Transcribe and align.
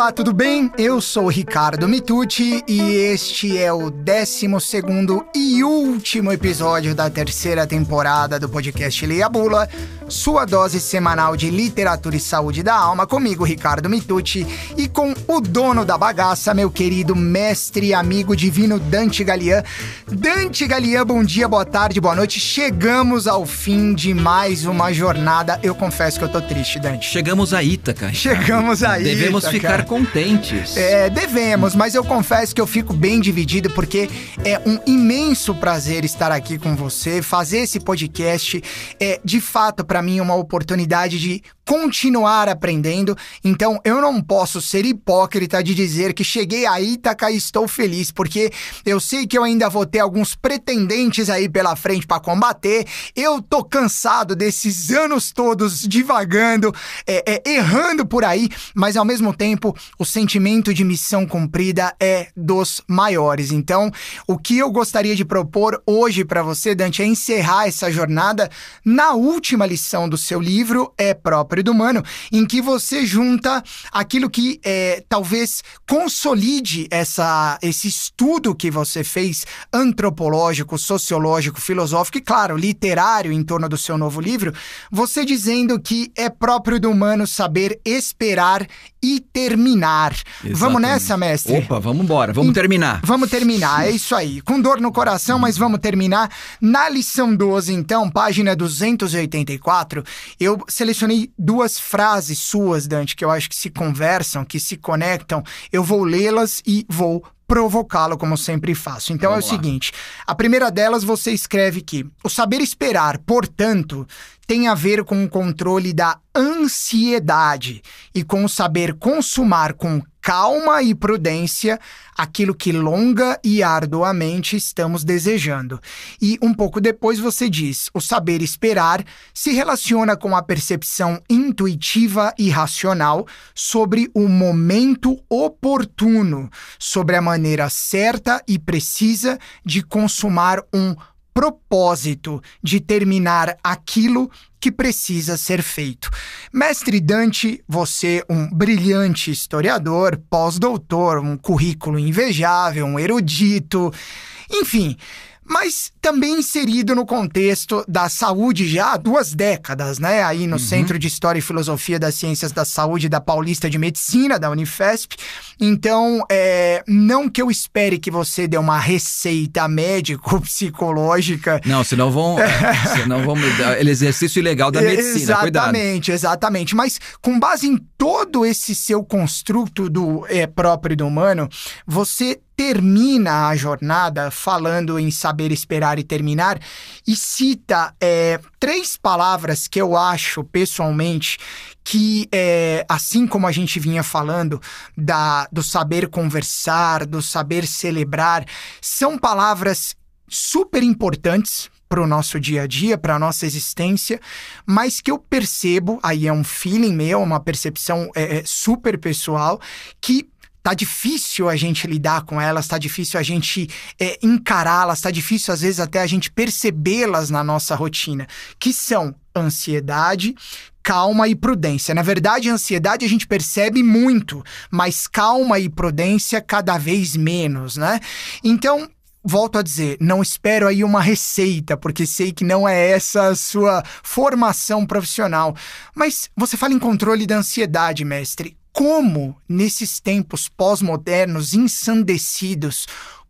Olá, 0.00 0.10
tudo 0.10 0.32
bem? 0.32 0.72
Eu 0.78 0.98
sou 0.98 1.28
Ricardo 1.28 1.86
Mitucci 1.86 2.64
e 2.66 2.80
este 2.80 3.58
é 3.58 3.70
o 3.70 3.90
12 3.90 4.48
e 5.34 5.62
último 5.62 6.32
episódio 6.32 6.94
da 6.94 7.10
terceira 7.10 7.66
temporada 7.66 8.40
do 8.40 8.48
podcast 8.48 9.04
Leia 9.04 9.28
Bula, 9.28 9.68
sua 10.10 10.44
dose 10.44 10.80
semanal 10.80 11.36
de 11.36 11.50
literatura 11.50 12.16
e 12.16 12.20
saúde 12.20 12.62
da 12.62 12.74
alma, 12.74 13.06
comigo, 13.06 13.44
Ricardo 13.44 13.88
Mitucci, 13.88 14.46
e 14.76 14.88
com 14.88 15.14
o 15.28 15.40
dono 15.40 15.84
da 15.84 15.96
bagaça, 15.96 16.52
meu 16.52 16.70
querido 16.70 17.14
mestre 17.14 17.86
e 17.86 17.94
amigo 17.94 18.34
divino 18.34 18.78
Dante 18.78 19.22
Galian. 19.22 19.62
Dante 20.10 20.66
Galian, 20.66 21.06
bom 21.06 21.22
dia, 21.22 21.46
boa 21.46 21.64
tarde, 21.64 22.00
boa 22.00 22.16
noite. 22.16 22.40
Chegamos 22.40 23.28
ao 23.28 23.46
fim 23.46 23.94
de 23.94 24.12
mais 24.12 24.66
uma 24.66 24.92
jornada. 24.92 25.60
Eu 25.62 25.74
confesso 25.74 26.18
que 26.18 26.24
eu 26.24 26.28
tô 26.28 26.40
triste, 26.40 26.80
Dante. 26.80 27.06
Chegamos 27.06 27.54
a 27.54 27.62
Ítaca. 27.62 28.12
Chegamos 28.12 28.82
a 28.82 28.98
Devemos 28.98 29.44
Ítaca. 29.44 29.52
ficar 29.52 29.84
contentes. 29.84 30.76
É, 30.76 31.08
devemos, 31.08 31.74
mas 31.74 31.94
eu 31.94 32.02
confesso 32.04 32.54
que 32.54 32.60
eu 32.60 32.66
fico 32.66 32.92
bem 32.92 33.20
dividido 33.20 33.70
porque 33.70 34.10
é 34.44 34.60
um 34.66 34.78
imenso 34.86 35.54
prazer 35.54 36.04
estar 36.04 36.32
aqui 36.32 36.58
com 36.58 36.74
você, 36.74 37.22
fazer 37.22 37.58
esse 37.58 37.78
podcast 37.78 38.62
é 38.98 39.20
de 39.24 39.40
fato 39.40 39.84
para 39.84 39.99
mim 40.02 40.20
uma 40.20 40.34
oportunidade 40.34 41.18
de 41.18 41.42
continuar 41.70 42.48
aprendendo. 42.48 43.16
Então 43.44 43.78
eu 43.84 44.00
não 44.00 44.20
posso 44.20 44.60
ser 44.60 44.84
hipócrita 44.84 45.62
de 45.62 45.72
dizer 45.72 46.12
que 46.12 46.24
cheguei 46.24 46.66
a 46.66 46.80
Ítaca 46.80 47.30
e 47.30 47.36
estou 47.36 47.68
feliz, 47.68 48.10
porque 48.10 48.50
eu 48.84 48.98
sei 48.98 49.24
que 49.24 49.38
eu 49.38 49.44
ainda 49.44 49.68
vou 49.68 49.86
ter 49.86 50.00
alguns 50.00 50.34
pretendentes 50.34 51.30
aí 51.30 51.48
pela 51.48 51.76
frente 51.76 52.08
para 52.08 52.18
combater. 52.18 52.84
Eu 53.14 53.40
tô 53.40 53.62
cansado 53.62 54.34
desses 54.34 54.90
anos 54.90 55.30
todos 55.30 55.82
divagando, 55.82 56.74
é, 57.06 57.34
é, 57.36 57.50
errando 57.50 58.04
por 58.04 58.24
aí, 58.24 58.48
mas 58.74 58.96
ao 58.96 59.04
mesmo 59.04 59.32
tempo 59.32 59.72
o 59.96 60.04
sentimento 60.04 60.74
de 60.74 60.82
missão 60.82 61.24
cumprida 61.24 61.94
é 62.00 62.30
dos 62.36 62.82
maiores. 62.88 63.52
Então, 63.52 63.92
o 64.26 64.36
que 64.36 64.58
eu 64.58 64.72
gostaria 64.72 65.14
de 65.14 65.24
propor 65.24 65.80
hoje 65.86 66.24
para 66.24 66.42
você, 66.42 66.74
Dante, 66.74 67.00
é 67.00 67.06
encerrar 67.06 67.68
essa 67.68 67.92
jornada 67.92 68.50
na 68.84 69.12
última 69.12 69.66
lição 69.66 69.89
do 70.08 70.16
seu 70.16 70.40
livro, 70.40 70.92
É 70.96 71.14
Próprio 71.14 71.64
do 71.64 71.72
Humano, 71.72 72.02
em 72.30 72.46
que 72.46 72.60
você 72.60 73.04
junta 73.04 73.62
aquilo 73.90 74.30
que 74.30 74.60
é, 74.64 75.02
talvez 75.08 75.62
consolide 75.88 76.86
essa, 76.90 77.58
esse 77.62 77.88
estudo 77.88 78.54
que 78.54 78.70
você 78.70 79.02
fez, 79.02 79.44
antropológico, 79.72 80.78
sociológico, 80.78 81.60
filosófico 81.60 82.18
e, 82.18 82.20
claro, 82.20 82.56
literário 82.56 83.32
em 83.32 83.42
torno 83.42 83.68
do 83.68 83.76
seu 83.76 83.98
novo 83.98 84.20
livro, 84.20 84.52
você 84.90 85.24
dizendo 85.24 85.80
que 85.80 86.12
é 86.16 86.28
próprio 86.28 86.78
do 86.78 86.90
humano 86.90 87.26
saber 87.26 87.80
esperar 87.84 88.66
e 89.02 89.20
terminar. 89.20 90.14
Vamos 90.42 90.58
Exatamente. 90.58 90.80
nessa, 90.82 91.16
mestre? 91.16 91.58
Opa, 91.58 91.78
vamos 91.78 92.04
embora, 92.04 92.32
vamos 92.32 92.50
Em- 92.50 92.54
terminar. 92.54 93.00
Vamos 93.04 93.30
terminar, 93.30 93.86
é 93.86 93.90
isso 93.90 94.14
aí. 94.14 94.40
Com 94.42 94.60
dor 94.60 94.80
no 94.80 94.92
coração, 94.92 95.38
mas 95.38 95.56
vamos 95.56 95.80
terminar. 95.80 96.30
Na 96.60 96.88
lição 96.88 97.34
12, 97.34 97.72
então, 97.72 98.10
página 98.10 98.54
284, 98.54 100.04
eu 100.38 100.58
selecionei 100.68 101.30
duas 101.38 101.78
frases 101.78 102.38
suas, 102.38 102.86
Dante, 102.86 103.16
que 103.16 103.24
eu 103.24 103.30
acho 103.30 103.48
que 103.48 103.56
se 103.56 103.70
conversam, 103.70 104.44
que 104.44 104.58
se 104.60 104.76
conectam. 104.76 105.42
Eu 105.72 105.82
vou 105.82 106.04
lê-las 106.04 106.62
e 106.66 106.84
vou 106.88 107.24
provocá-lo, 107.50 108.16
como 108.16 108.36
sempre 108.36 108.76
faço. 108.76 109.12
Então 109.12 109.30
Vamos 109.30 109.46
é 109.46 109.48
o 109.48 109.50
lá. 109.50 109.56
seguinte: 109.58 109.92
a 110.24 110.34
primeira 110.36 110.70
delas 110.70 111.02
você 111.02 111.32
escreve 111.32 111.80
que 111.80 112.06
o 112.22 112.28
saber 112.28 112.60
esperar, 112.60 113.18
portanto, 113.18 114.06
tem 114.46 114.68
a 114.68 114.74
ver 114.74 115.02
com 115.02 115.24
o 115.24 115.28
controle 115.28 115.92
da 115.92 116.16
ansiedade 116.34 117.82
e 118.14 118.22
com 118.22 118.44
o 118.44 118.48
saber 118.48 118.94
consumar 118.94 119.74
com 119.74 120.00
calma 120.20 120.82
e 120.82 120.94
prudência 120.94 121.78
aquilo 122.16 122.54
que 122.54 122.70
longa 122.70 123.40
e 123.42 123.62
arduamente 123.62 124.54
estamos 124.56 125.04
desejando. 125.04 125.80
E 126.20 126.38
um 126.42 126.52
pouco 126.52 126.80
depois 126.80 127.18
você 127.18 127.48
diz: 127.48 127.88
o 127.94 128.00
saber 128.00 128.42
esperar 128.42 129.04
se 129.32 129.52
relaciona 129.52 130.16
com 130.16 130.36
a 130.36 130.42
percepção 130.42 131.20
intuitiva 131.28 132.34
e 132.38 132.50
racional 132.50 133.26
sobre 133.54 134.10
o 134.14 134.28
momento 134.28 135.18
oportuno, 135.28 136.50
sobre 136.78 137.16
a 137.16 137.22
maneira 137.22 137.70
certa 137.70 138.42
e 138.46 138.58
precisa 138.58 139.38
de 139.64 139.82
consumar 139.82 140.62
um 140.72 140.94
propósito 141.32 142.42
de 142.62 142.80
terminar 142.80 143.56
aquilo 143.62 144.30
que 144.60 144.70
precisa 144.70 145.36
ser 145.36 145.62
feito. 145.62 146.10
Mestre 146.52 147.00
Dante, 147.00 147.64
você, 147.66 148.22
um 148.28 148.48
brilhante 148.48 149.30
historiador, 149.30 150.20
pós-doutor, 150.28 151.18
um 151.18 151.36
currículo 151.36 151.98
invejável, 151.98 152.84
um 152.84 152.98
erudito, 152.98 153.92
enfim. 154.50 154.96
Mas 155.50 155.90
também 156.00 156.38
inserido 156.38 156.94
no 156.94 157.04
contexto 157.04 157.84
da 157.88 158.08
saúde 158.08 158.68
já 158.68 158.92
há 158.92 158.96
duas 158.96 159.34
décadas, 159.34 159.98
né? 159.98 160.22
Aí 160.22 160.46
no 160.46 160.60
Centro 160.60 160.98
de 160.98 161.08
História 161.08 161.40
e 161.40 161.42
Filosofia 161.42 161.98
das 161.98 162.14
Ciências 162.14 162.52
da 162.52 162.64
Saúde 162.64 163.08
da 163.08 163.20
Paulista 163.20 163.68
de 163.68 163.76
Medicina, 163.76 164.38
da 164.38 164.48
Unifesp. 164.48 165.16
Então, 165.60 166.24
é, 166.30 166.84
não 166.86 167.28
que 167.28 167.42
eu 167.42 167.50
espere 167.50 167.98
que 167.98 168.10
você 168.10 168.46
dê 168.46 168.56
uma 168.56 168.78
receita 168.78 169.66
médico-psicológica 169.66 171.60
Não, 171.66 171.82
senão 171.82 172.10
vão, 172.10 172.36
senão 172.94 173.24
vão 173.24 173.34
me 173.36 173.50
dar 173.54 173.84
exercício 173.84 174.40
ilegal 174.40 174.70
da 174.70 174.80
medicina, 174.80 175.36
cuidado. 175.38 175.74
Exatamente, 175.74 176.12
exatamente. 176.12 176.74
Mas 176.74 177.00
com 177.20 177.38
base 177.38 177.66
em 177.66 177.76
todo 177.98 178.46
esse 178.46 178.74
seu 178.74 179.04
construto 179.04 179.88
do 179.88 180.24
é, 180.28 180.46
próprio 180.46 180.96
do 180.96 181.06
humano, 181.06 181.48
você 181.86 182.40
termina 182.60 183.48
a 183.48 183.56
jornada 183.56 184.30
falando 184.30 184.98
em 184.98 185.10
saber 185.10 185.50
esperar 185.50 185.98
e 185.98 186.04
terminar 186.04 186.60
e 187.06 187.16
cita 187.16 187.94
é, 187.98 188.38
três 188.58 188.98
palavras 188.98 189.66
que 189.66 189.80
eu 189.80 189.96
acho 189.96 190.44
pessoalmente 190.44 191.38
que 191.82 192.28
é, 192.30 192.84
assim 192.86 193.26
como 193.26 193.46
a 193.46 193.50
gente 193.50 193.80
vinha 193.80 194.02
falando 194.02 194.60
da, 194.94 195.48
do 195.50 195.62
saber 195.62 196.10
conversar, 196.10 197.06
do 197.06 197.22
saber 197.22 197.66
celebrar, 197.66 198.44
são 198.78 199.16
palavras 199.16 199.96
super 200.28 200.82
importantes 200.82 201.70
para 201.88 202.02
o 202.02 202.06
nosso 202.06 202.38
dia 202.38 202.64
a 202.64 202.66
dia, 202.66 202.98
para 202.98 203.16
a 203.16 203.18
nossa 203.18 203.46
existência, 203.46 204.20
mas 204.66 205.00
que 205.00 205.10
eu 205.10 205.18
percebo, 205.18 205.98
aí 206.02 206.26
é 206.26 206.32
um 206.32 206.44
feeling 206.44 206.92
meu, 206.92 207.22
uma 207.22 207.40
percepção 207.40 208.10
é, 208.14 208.36
é, 208.36 208.42
super 208.44 208.98
pessoal, 208.98 209.58
que 209.98 210.28
tá 210.62 210.74
difícil 210.74 211.48
a 211.48 211.56
gente 211.56 211.86
lidar 211.86 212.22
com 212.22 212.40
elas, 212.40 212.68
tá 212.68 212.78
difícil 212.78 213.18
a 213.18 213.22
gente 213.22 213.68
é, 213.98 214.18
encará-las, 214.22 215.00
tá 215.00 215.10
difícil 215.10 215.52
às 215.52 215.60
vezes 215.60 215.80
até 215.80 216.00
a 216.00 216.06
gente 216.06 216.30
percebê-las 216.30 217.30
na 217.30 217.42
nossa 217.42 217.74
rotina, 217.74 218.26
que 218.58 218.72
são 218.72 219.14
ansiedade, 219.34 220.34
calma 220.82 221.28
e 221.28 221.34
prudência. 221.34 221.94
Na 221.94 222.02
verdade, 222.02 222.50
a 222.50 222.54
ansiedade 222.54 223.04
a 223.04 223.08
gente 223.08 223.26
percebe 223.26 223.82
muito, 223.82 224.42
mas 224.70 225.06
calma 225.06 225.58
e 225.58 225.68
prudência 225.68 226.40
cada 226.40 226.78
vez 226.78 227.16
menos, 227.16 227.76
né? 227.76 228.00
Então, 228.42 228.88
volto 229.22 229.58
a 229.58 229.62
dizer, 229.62 229.96
não 230.00 230.22
espero 230.22 230.66
aí 230.66 230.82
uma 230.82 231.00
receita, 231.00 231.76
porque 231.76 232.06
sei 232.06 232.32
que 232.32 232.44
não 232.44 232.68
é 232.68 232.90
essa 232.90 233.28
a 233.28 233.36
sua 233.36 233.82
formação 234.02 234.86
profissional. 234.86 235.54
Mas 235.94 236.30
você 236.36 236.56
fala 236.56 236.74
em 236.74 236.78
controle 236.78 237.26
da 237.26 237.36
ansiedade, 237.36 238.04
mestre. 238.04 238.56
Como, 238.72 239.36
nesses 239.48 240.00
tempos 240.00 240.48
pós-modernos 240.48 241.54
ensandecidos, 241.54 242.86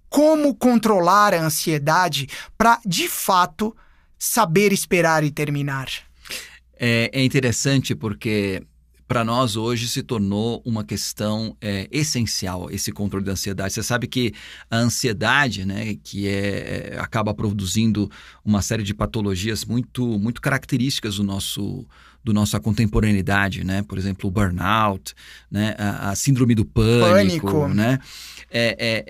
como 0.08 0.54
controlar 0.54 1.32
a 1.32 1.42
ansiedade 1.42 2.28
para, 2.58 2.80
de 2.84 3.08
fato, 3.08 3.74
saber 4.18 4.72
esperar 4.72 5.24
e 5.24 5.30
terminar? 5.30 5.88
É, 6.78 7.10
é 7.12 7.24
interessante 7.24 7.94
porque 7.94 8.62
para 9.10 9.24
nós 9.24 9.56
hoje 9.56 9.88
se 9.88 10.04
tornou 10.04 10.62
uma 10.64 10.84
questão 10.84 11.56
é, 11.60 11.88
essencial 11.90 12.70
esse 12.70 12.92
controle 12.92 13.24
da 13.24 13.32
ansiedade. 13.32 13.74
Você 13.74 13.82
sabe 13.82 14.06
que 14.06 14.32
a 14.70 14.76
ansiedade, 14.76 15.64
né, 15.64 15.96
que 16.04 16.28
é, 16.28 16.92
é, 16.94 17.00
acaba 17.00 17.34
produzindo 17.34 18.08
uma 18.44 18.62
série 18.62 18.84
de 18.84 18.94
patologias 18.94 19.64
muito, 19.64 20.06
muito 20.16 20.40
características 20.40 21.16
do 21.16 21.24
nosso 21.24 21.84
do 22.22 22.32
nossa 22.32 22.60
contemporaneidade, 22.60 23.64
né? 23.64 23.82
Por 23.82 23.98
exemplo, 23.98 24.28
o 24.28 24.30
burnout, 24.30 25.14
né? 25.50 25.74
A, 25.78 26.10
a 26.10 26.14
síndrome 26.14 26.54
do 26.54 26.64
pânico, 26.64 27.46
Pânico. 27.46 27.68
né? 27.68 27.98
É, 28.50 28.76
é, 28.78 29.04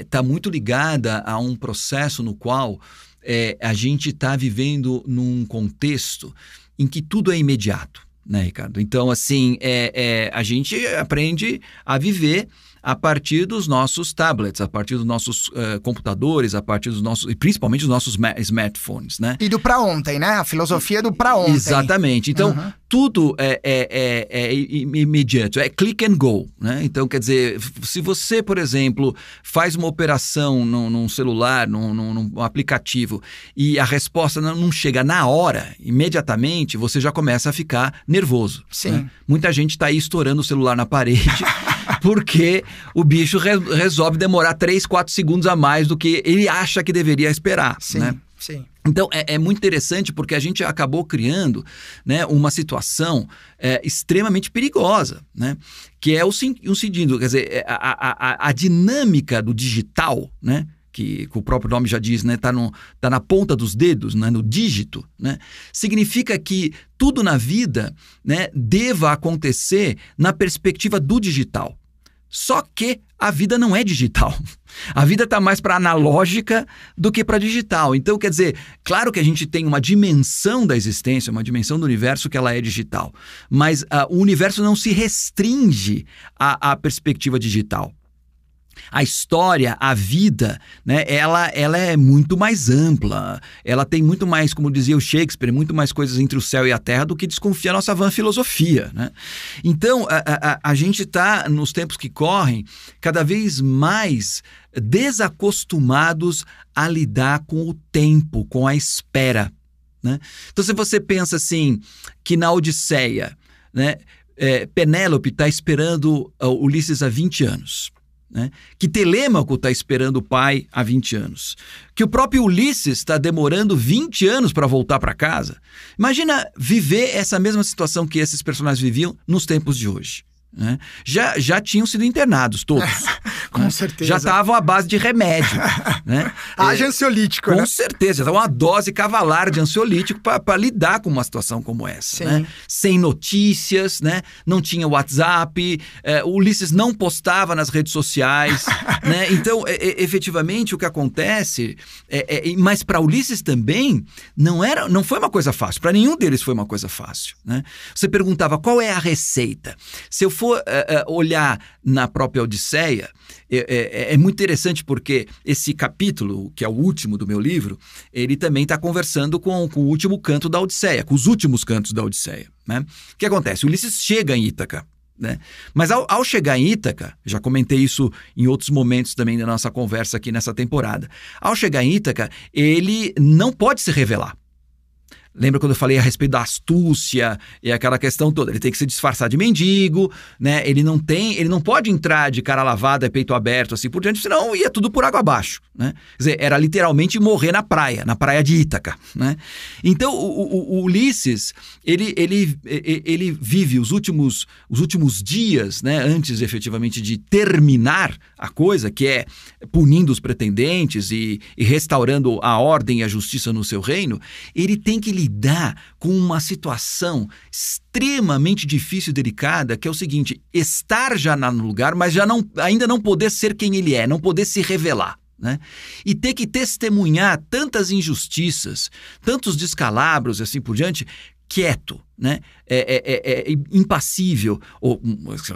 é, 0.00 0.04
tá 0.04 0.22
muito 0.22 0.48
ligada 0.48 1.20
a 1.20 1.38
um 1.38 1.54
processo 1.54 2.22
no 2.22 2.34
qual 2.34 2.80
é, 3.22 3.56
a 3.60 3.74
gente 3.74 4.10
está 4.10 4.36
vivendo 4.36 5.04
num 5.06 5.44
contexto 5.44 6.34
em 6.78 6.86
que 6.86 7.02
tudo 7.02 7.32
é 7.32 7.38
imediato, 7.38 8.06
né, 8.24 8.42
Ricardo? 8.42 8.80
Então, 8.80 9.10
assim, 9.10 9.56
é, 9.60 9.92
é, 9.94 10.30
a 10.32 10.42
gente 10.42 10.86
aprende 10.86 11.60
a 11.84 11.98
viver 11.98 12.48
a 12.86 12.94
partir 12.94 13.46
dos 13.46 13.66
nossos 13.66 14.12
tablets, 14.14 14.60
a 14.60 14.68
partir 14.68 14.94
dos 14.94 15.04
nossos 15.04 15.48
uh, 15.48 15.80
computadores, 15.82 16.54
a 16.54 16.62
partir 16.62 16.90
dos 16.90 17.02
nossos, 17.02 17.28
e 17.28 17.34
principalmente 17.34 17.80
dos 17.80 17.88
nossos 17.88 18.16
ma- 18.16 18.36
smartphones, 18.38 19.18
né? 19.18 19.36
E 19.40 19.48
do 19.48 19.58
pra 19.58 19.80
ontem, 19.80 20.20
né? 20.20 20.28
A 20.34 20.44
filosofia 20.44 21.02
do 21.02 21.12
pra 21.12 21.34
ontem. 21.34 21.50
Exatamente. 21.54 22.30
Então, 22.30 22.50
Uhum. 22.50 22.72
tudo 22.88 23.34
é, 23.38 23.60
é, 23.64 24.28
é, 24.30 24.44
é 24.46 24.54
imediato, 24.54 25.58
é 25.58 25.68
click 25.68 26.04
and 26.04 26.14
go. 26.16 26.48
Né? 26.60 26.82
Então, 26.84 27.08
quer 27.08 27.18
dizer, 27.18 27.58
se 27.82 28.00
você, 28.00 28.40
por 28.40 28.56
exemplo, 28.56 29.16
faz 29.42 29.74
uma 29.74 29.88
operação 29.88 30.64
num, 30.64 30.88
num 30.88 31.08
celular, 31.08 31.66
num, 31.66 31.92
num, 31.92 32.40
aplicativo, 32.40 33.20
e 33.56 33.80
a 33.80 33.84
resposta 33.84 34.40
não, 34.40 34.54
não, 34.54 34.70
chega 34.70 35.02
na 35.02 35.26
hora, 35.26 35.74
imediatamente, 35.80 36.76
você 36.76 37.00
já 37.00 37.10
começa 37.10 37.50
a 37.50 37.52
ficar 37.52 38.00
nervoso. 38.06 38.62
Sim. 38.70 38.90
Né? 38.92 39.10
Muita 39.26 39.52
gente 39.52 39.70
está 39.70 39.86
aí 39.86 39.96
estourando 39.96 40.40
o 40.40 40.44
celular 40.44 40.76
na 40.76 40.86
parede. 40.86 41.26
porque 42.02 42.64
o 42.94 43.04
bicho 43.04 43.38
re 43.38 43.58
resolve 43.74 44.18
demorar 44.18 44.54
3, 44.54 44.86
4 44.86 45.12
segundos 45.12 45.46
a 45.46 45.56
mais 45.56 45.86
do 45.88 45.96
que 45.96 46.22
ele 46.24 46.48
acha 46.48 46.82
que 46.82 46.92
deveria 46.92 47.30
esperar. 47.30 47.76
Sim, 47.80 47.98
né? 47.98 48.14
sim. 48.38 48.64
Então 48.86 49.08
é, 49.12 49.34
é, 49.34 49.38
muito 49.38 49.58
interessante 49.58 50.12
porque 50.12 50.34
a 50.34 50.38
gente 50.38 50.62
acabou 50.62 51.04
criando 51.04 51.64
né, 52.04 52.24
uma 52.26 52.50
situação 52.50 53.28
é, 53.58 53.80
extremamente 53.84 54.50
perigosa, 54.50 55.22
né? 55.34 55.56
Que 56.00 56.16
é 56.16 56.24
o, 56.24 56.28
o 56.28 56.32
seguinte, 56.74 57.18
quer 57.18 57.26
dizer, 57.26 57.48
é, 57.50 57.64
a, 57.66 57.74
a, 57.74 58.48
a 58.48 58.52
dinâmica 58.52 59.42
do 59.42 59.52
digital, 59.52 60.30
né? 60.40 60.66
Que, 60.92 61.26
que, 61.26 61.36
o 61.36 61.42
próprio 61.42 61.68
nome 61.70 61.86
já 61.86 61.98
diz, 61.98 62.24
né? 62.24 62.38
Tá, 62.38 62.50
no, 62.50 62.72
tá 63.00 63.10
na 63.10 63.20
ponta 63.20 63.54
dos 63.54 63.74
dedos, 63.74 64.14
né? 64.14 64.30
no 64.30 64.42
dígito, 64.42 65.06
né? 65.18 65.38
Significa 65.70 66.38
que 66.38 66.72
tudo 66.96 67.22
na 67.22 67.36
vida 67.36 67.94
né, 68.24 68.48
deva 68.54 69.12
acontecer 69.12 69.98
na 70.16 70.32
perspectiva 70.32 70.98
do 70.98 71.20
digital. 71.20 71.76
Só 72.28 72.62
que 72.74 73.00
a 73.18 73.30
vida 73.30 73.56
não 73.56 73.74
é 73.74 73.82
digital. 73.82 74.36
A 74.94 75.06
vida 75.06 75.24
está 75.24 75.40
mais 75.40 75.58
para 75.58 75.76
analógica 75.76 76.66
do 76.98 77.10
que 77.10 77.24
para 77.24 77.38
digital. 77.38 77.94
Então, 77.94 78.18
quer 78.18 78.28
dizer, 78.28 78.58
claro 78.84 79.10
que 79.10 79.18
a 79.18 79.24
gente 79.24 79.46
tem 79.46 79.64
uma 79.64 79.80
dimensão 79.80 80.66
da 80.66 80.76
existência, 80.76 81.30
uma 81.30 81.42
dimensão 81.42 81.78
do 81.78 81.86
universo 81.86 82.28
que 82.28 82.36
ela 82.36 82.52
é 82.54 82.60
digital, 82.60 83.10
mas 83.48 83.84
uh, 83.84 84.06
o 84.10 84.18
universo 84.18 84.62
não 84.62 84.76
se 84.76 84.90
restringe 84.92 86.04
à, 86.38 86.72
à 86.72 86.76
perspectiva 86.76 87.38
digital 87.38 87.90
a 88.90 89.02
história, 89.02 89.76
a 89.80 89.94
vida, 89.94 90.60
né, 90.84 91.04
ela, 91.06 91.48
ela 91.48 91.78
é 91.78 91.96
muito 91.96 92.36
mais 92.36 92.68
ampla. 92.68 93.40
Ela 93.64 93.84
tem 93.84 94.02
muito 94.02 94.26
mais, 94.26 94.54
como 94.54 94.70
dizia 94.70 94.96
o 94.96 95.00
Shakespeare, 95.00 95.52
muito 95.52 95.74
mais 95.74 95.92
coisas 95.92 96.18
entre 96.18 96.38
o 96.38 96.40
céu 96.40 96.66
e 96.66 96.72
a 96.72 96.78
terra 96.78 97.04
do 97.04 97.16
que 97.16 97.26
desconfia 97.26 97.70
a 97.70 97.74
nossa 97.74 97.94
vã 97.94 98.10
filosofia. 98.10 98.90
Né? 98.94 99.10
Então, 99.64 100.06
a, 100.08 100.52
a, 100.52 100.70
a 100.70 100.74
gente 100.74 101.02
está, 101.02 101.48
nos 101.48 101.72
tempos 101.72 101.96
que 101.96 102.08
correm, 102.08 102.64
cada 103.00 103.22
vez 103.24 103.60
mais 103.60 104.42
desacostumados 104.74 106.44
a 106.74 106.88
lidar 106.88 107.44
com 107.46 107.68
o 107.68 107.74
tempo, 107.90 108.44
com 108.46 108.66
a 108.66 108.74
espera. 108.74 109.52
Né? 110.02 110.18
Então, 110.52 110.64
se 110.64 110.72
você 110.72 111.00
pensa 111.00 111.36
assim, 111.36 111.80
que 112.22 112.36
na 112.36 112.52
Odisseia, 112.52 113.36
né, 113.72 113.96
é, 114.36 114.66
Penélope 114.66 115.30
está 115.30 115.48
esperando 115.48 116.32
Ulisses 116.40 117.02
há 117.02 117.08
20 117.08 117.44
anos. 117.44 117.90
Né? 118.36 118.50
Que 118.78 118.86
Telêmaco 118.86 119.54
está 119.54 119.70
esperando 119.70 120.18
o 120.18 120.22
pai 120.22 120.66
há 120.70 120.82
20 120.82 121.16
anos. 121.16 121.56
Que 121.94 122.04
o 122.04 122.08
próprio 122.08 122.44
Ulisses 122.44 122.98
está 122.98 123.16
demorando 123.16 123.74
20 123.74 124.28
anos 124.28 124.52
para 124.52 124.66
voltar 124.66 124.98
para 124.98 125.14
casa. 125.14 125.56
Imagina 125.98 126.46
viver 126.54 127.16
essa 127.16 127.38
mesma 127.40 127.64
situação 127.64 128.06
que 128.06 128.18
esses 128.18 128.42
personagens 128.42 128.82
viviam 128.82 129.16
nos 129.26 129.46
tempos 129.46 129.78
de 129.78 129.88
hoje. 129.88 130.22
Né? 130.56 130.78
Já, 131.04 131.38
já 131.38 131.60
tinham 131.60 131.84
sido 131.84 132.02
internados 132.02 132.64
todos. 132.64 132.88
com 133.52 133.60
né? 133.60 133.70
certeza. 133.70 134.08
Já 134.08 134.16
estavam 134.16 134.54
à 134.54 134.60
base 134.60 134.88
de 134.88 134.96
remédio. 134.96 135.60
né? 136.04 136.32
Haja 136.56 136.84
é, 136.84 136.88
ansiolítico, 136.88 137.50
Com 137.50 137.56
né? 137.56 137.66
certeza. 137.66 138.22
Então, 138.22 138.34
uma 138.34 138.46
dose 138.46 138.90
cavalar 138.90 139.50
de 139.50 139.60
ansiolítico 139.60 140.18
para 140.20 140.56
lidar 140.56 141.00
com 141.00 141.10
uma 141.10 141.22
situação 141.22 141.62
como 141.62 141.86
essa. 141.86 142.24
Né? 142.24 142.46
Sem 142.66 142.98
notícias, 142.98 144.00
né? 144.00 144.22
não 144.46 144.62
tinha 144.62 144.88
WhatsApp, 144.88 145.80
é, 146.02 146.24
o 146.24 146.30
Ulisses 146.30 146.72
não 146.72 146.94
postava 146.94 147.54
nas 147.54 147.68
redes 147.68 147.92
sociais. 147.92 148.64
né? 149.04 149.30
Então, 149.32 149.62
é, 149.66 150.02
efetivamente, 150.02 150.74
o 150.74 150.78
que 150.78 150.86
acontece, 150.86 151.76
é, 152.08 152.50
é 152.50 152.56
mas 152.56 152.82
para 152.82 152.98
Ulisses 152.98 153.42
também, 153.42 154.06
não, 154.34 154.64
era, 154.64 154.88
não 154.88 155.04
foi 155.04 155.18
uma 155.18 155.30
coisa 155.30 155.52
fácil. 155.52 155.82
Para 155.82 155.92
nenhum 155.92 156.16
deles 156.16 156.42
foi 156.42 156.54
uma 156.54 156.64
coisa 156.64 156.88
fácil. 156.88 157.36
Né? 157.44 157.62
Você 157.94 158.08
perguntava 158.08 158.58
qual 158.58 158.80
é 158.80 158.90
a 158.90 158.98
receita. 158.98 159.76
Se 160.08 160.24
eu 160.24 160.30
for 160.30 160.45
uh, 160.54 160.62
olhar 161.08 161.60
na 161.84 162.08
própria 162.08 162.42
Odisseia, 162.42 163.08
é, 163.50 163.58
é, 163.58 164.14
é, 164.14 164.16
muito 164.16 164.34
interessante 164.34 164.84
porque 164.84 165.26
esse 165.44 165.72
capítulo, 165.72 166.52
que 166.54 166.64
é 166.64 166.68
o 166.68 166.72
último 166.72 167.16
do 167.16 167.26
meu 167.26 167.40
livro, 167.40 167.78
ele 168.12 168.36
também 168.36 168.64
está 168.64 168.76
conversando 168.76 169.38
com, 169.38 169.68
com, 169.68 169.80
o 169.80 169.86
último 169.86 170.18
canto 170.18 170.48
da 170.48 170.60
Odisseia, 170.60 171.04
com 171.04 171.14
os 171.14 171.26
últimos 171.26 171.62
cantos 171.62 171.92
da 171.92 172.02
Odisseia. 172.02 172.48
Né? 172.66 172.80
O 173.12 173.16
que 173.16 173.26
acontece? 173.26 173.64
Ulisses 173.64 174.02
chega 174.02 174.36
em 174.36 174.44
Ítaca. 174.44 174.84
Né? 175.18 175.38
Mas 175.72 175.90
ao, 175.90 176.06
ao, 176.10 176.22
chegar 176.24 176.58
em 176.58 176.66
Ítaca, 176.66 177.16
já 177.24 177.40
comentei 177.40 177.78
isso 177.78 178.12
em 178.36 178.46
outros 178.46 178.68
momentos 178.68 179.14
também 179.14 179.38
da 179.38 179.46
nossa 179.46 179.70
conversa 179.70 180.16
aqui 180.16 180.30
nessa 180.30 180.52
temporada. 180.52 181.08
Ao 181.40 181.56
chegar 181.56 181.82
em 181.82 181.92
Ítaca, 181.92 182.28
ele 182.52 183.14
não 183.18 183.52
pode 183.52 183.80
se 183.80 183.90
revelar. 183.90 184.36
Lembra 185.38 185.60
quando 185.60 185.72
eu 185.72 185.76
falei 185.76 185.98
a 185.98 186.02
respeito 186.02 186.32
da 186.32 186.40
astúcia 186.40 187.38
e 187.62 187.70
aquela 187.70 187.98
questão 187.98 188.32
toda? 188.32 188.50
Ele 188.50 188.58
tem 188.58 188.70
que 188.70 188.78
se 188.78 188.86
disfarçar 188.86 189.28
de 189.28 189.36
mendigo, 189.36 190.10
né? 190.40 190.62
Ele 190.68 190.82
não 190.82 190.98
tem, 190.98 191.34
ele 191.34 191.48
não 191.48 191.60
pode 191.60 191.90
entrar 191.90 192.30
de 192.30 192.40
cara 192.40 192.62
lavada, 192.62 193.10
peito 193.10 193.34
aberto, 193.34 193.74
assim 193.74 193.90
por 193.90 194.00
diante, 194.00 194.20
senão 194.20 194.56
ia 194.56 194.70
tudo 194.70 194.90
por 194.90 195.04
água 195.04 195.20
abaixo, 195.20 195.60
né? 195.76 195.92
Quer 196.16 196.18
dizer, 196.18 196.36
era 196.40 196.56
literalmente 196.56 197.20
morrer 197.20 197.52
na 197.52 197.62
praia, 197.62 198.04
na 198.04 198.16
praia 198.16 198.42
de 198.42 198.56
Ítaca, 198.56 198.96
né? 199.14 199.36
Então, 199.84 200.14
o, 200.14 200.40
o, 200.40 200.78
o 200.78 200.82
Ulisses, 200.84 201.52
ele, 201.84 202.14
ele, 202.16 202.58
ele 202.64 203.30
vive 203.30 203.78
os 203.78 203.90
últimos, 203.90 204.46
os 204.68 204.80
últimos 204.80 205.22
dias, 205.22 205.82
né? 205.82 205.98
Antes, 205.98 206.40
efetivamente, 206.40 207.00
de 207.00 207.18
terminar 207.18 208.16
a 208.38 208.48
coisa, 208.48 208.90
que 208.90 209.06
é 209.06 209.26
punindo 209.72 210.12
os 210.12 210.20
pretendentes 210.20 211.10
e, 211.10 211.40
e 211.56 211.64
restaurando 211.64 212.38
a 212.42 212.58
ordem 212.58 213.00
e 213.00 213.02
a 213.02 213.08
justiça 213.08 213.52
no 213.52 213.64
seu 213.64 213.80
reino, 213.80 214.20
ele 214.54 214.76
tem 214.76 215.00
que 215.00 215.10
lidar 215.10 215.76
com 215.98 216.08
uma 216.08 216.38
situação 216.40 217.28
extremamente 217.50 218.66
difícil 218.66 219.10
e 219.10 219.14
delicada, 219.14 219.76
que 219.76 219.88
é 219.88 219.90
o 219.90 219.94
seguinte: 219.94 220.40
estar 220.52 221.16
já 221.18 221.36
no 221.36 221.66
lugar, 221.66 221.94
mas 221.94 222.12
já 222.12 222.26
não, 222.26 222.46
ainda 222.56 222.86
não 222.86 223.00
poder 223.00 223.30
ser 223.30 223.54
quem 223.54 223.76
ele 223.76 223.94
é, 223.94 224.06
não 224.06 224.20
poder 224.20 224.44
se 224.44 224.60
revelar. 224.60 225.18
Né? 225.38 225.58
E 226.04 226.14
ter 226.14 226.32
que 226.32 226.46
testemunhar 226.46 227.42
tantas 227.50 227.90
injustiças, 227.90 228.90
tantos 229.20 229.54
descalabros 229.54 230.40
e 230.40 230.42
assim 230.42 230.62
por 230.62 230.74
diante, 230.74 231.06
quieto, 231.48 232.00
né? 232.18 232.40
É, 232.68 232.78
é, 232.78 233.12
é, 233.12 233.52
é, 233.52 233.56
impassível, 233.70 234.60
ou, 234.80 235.00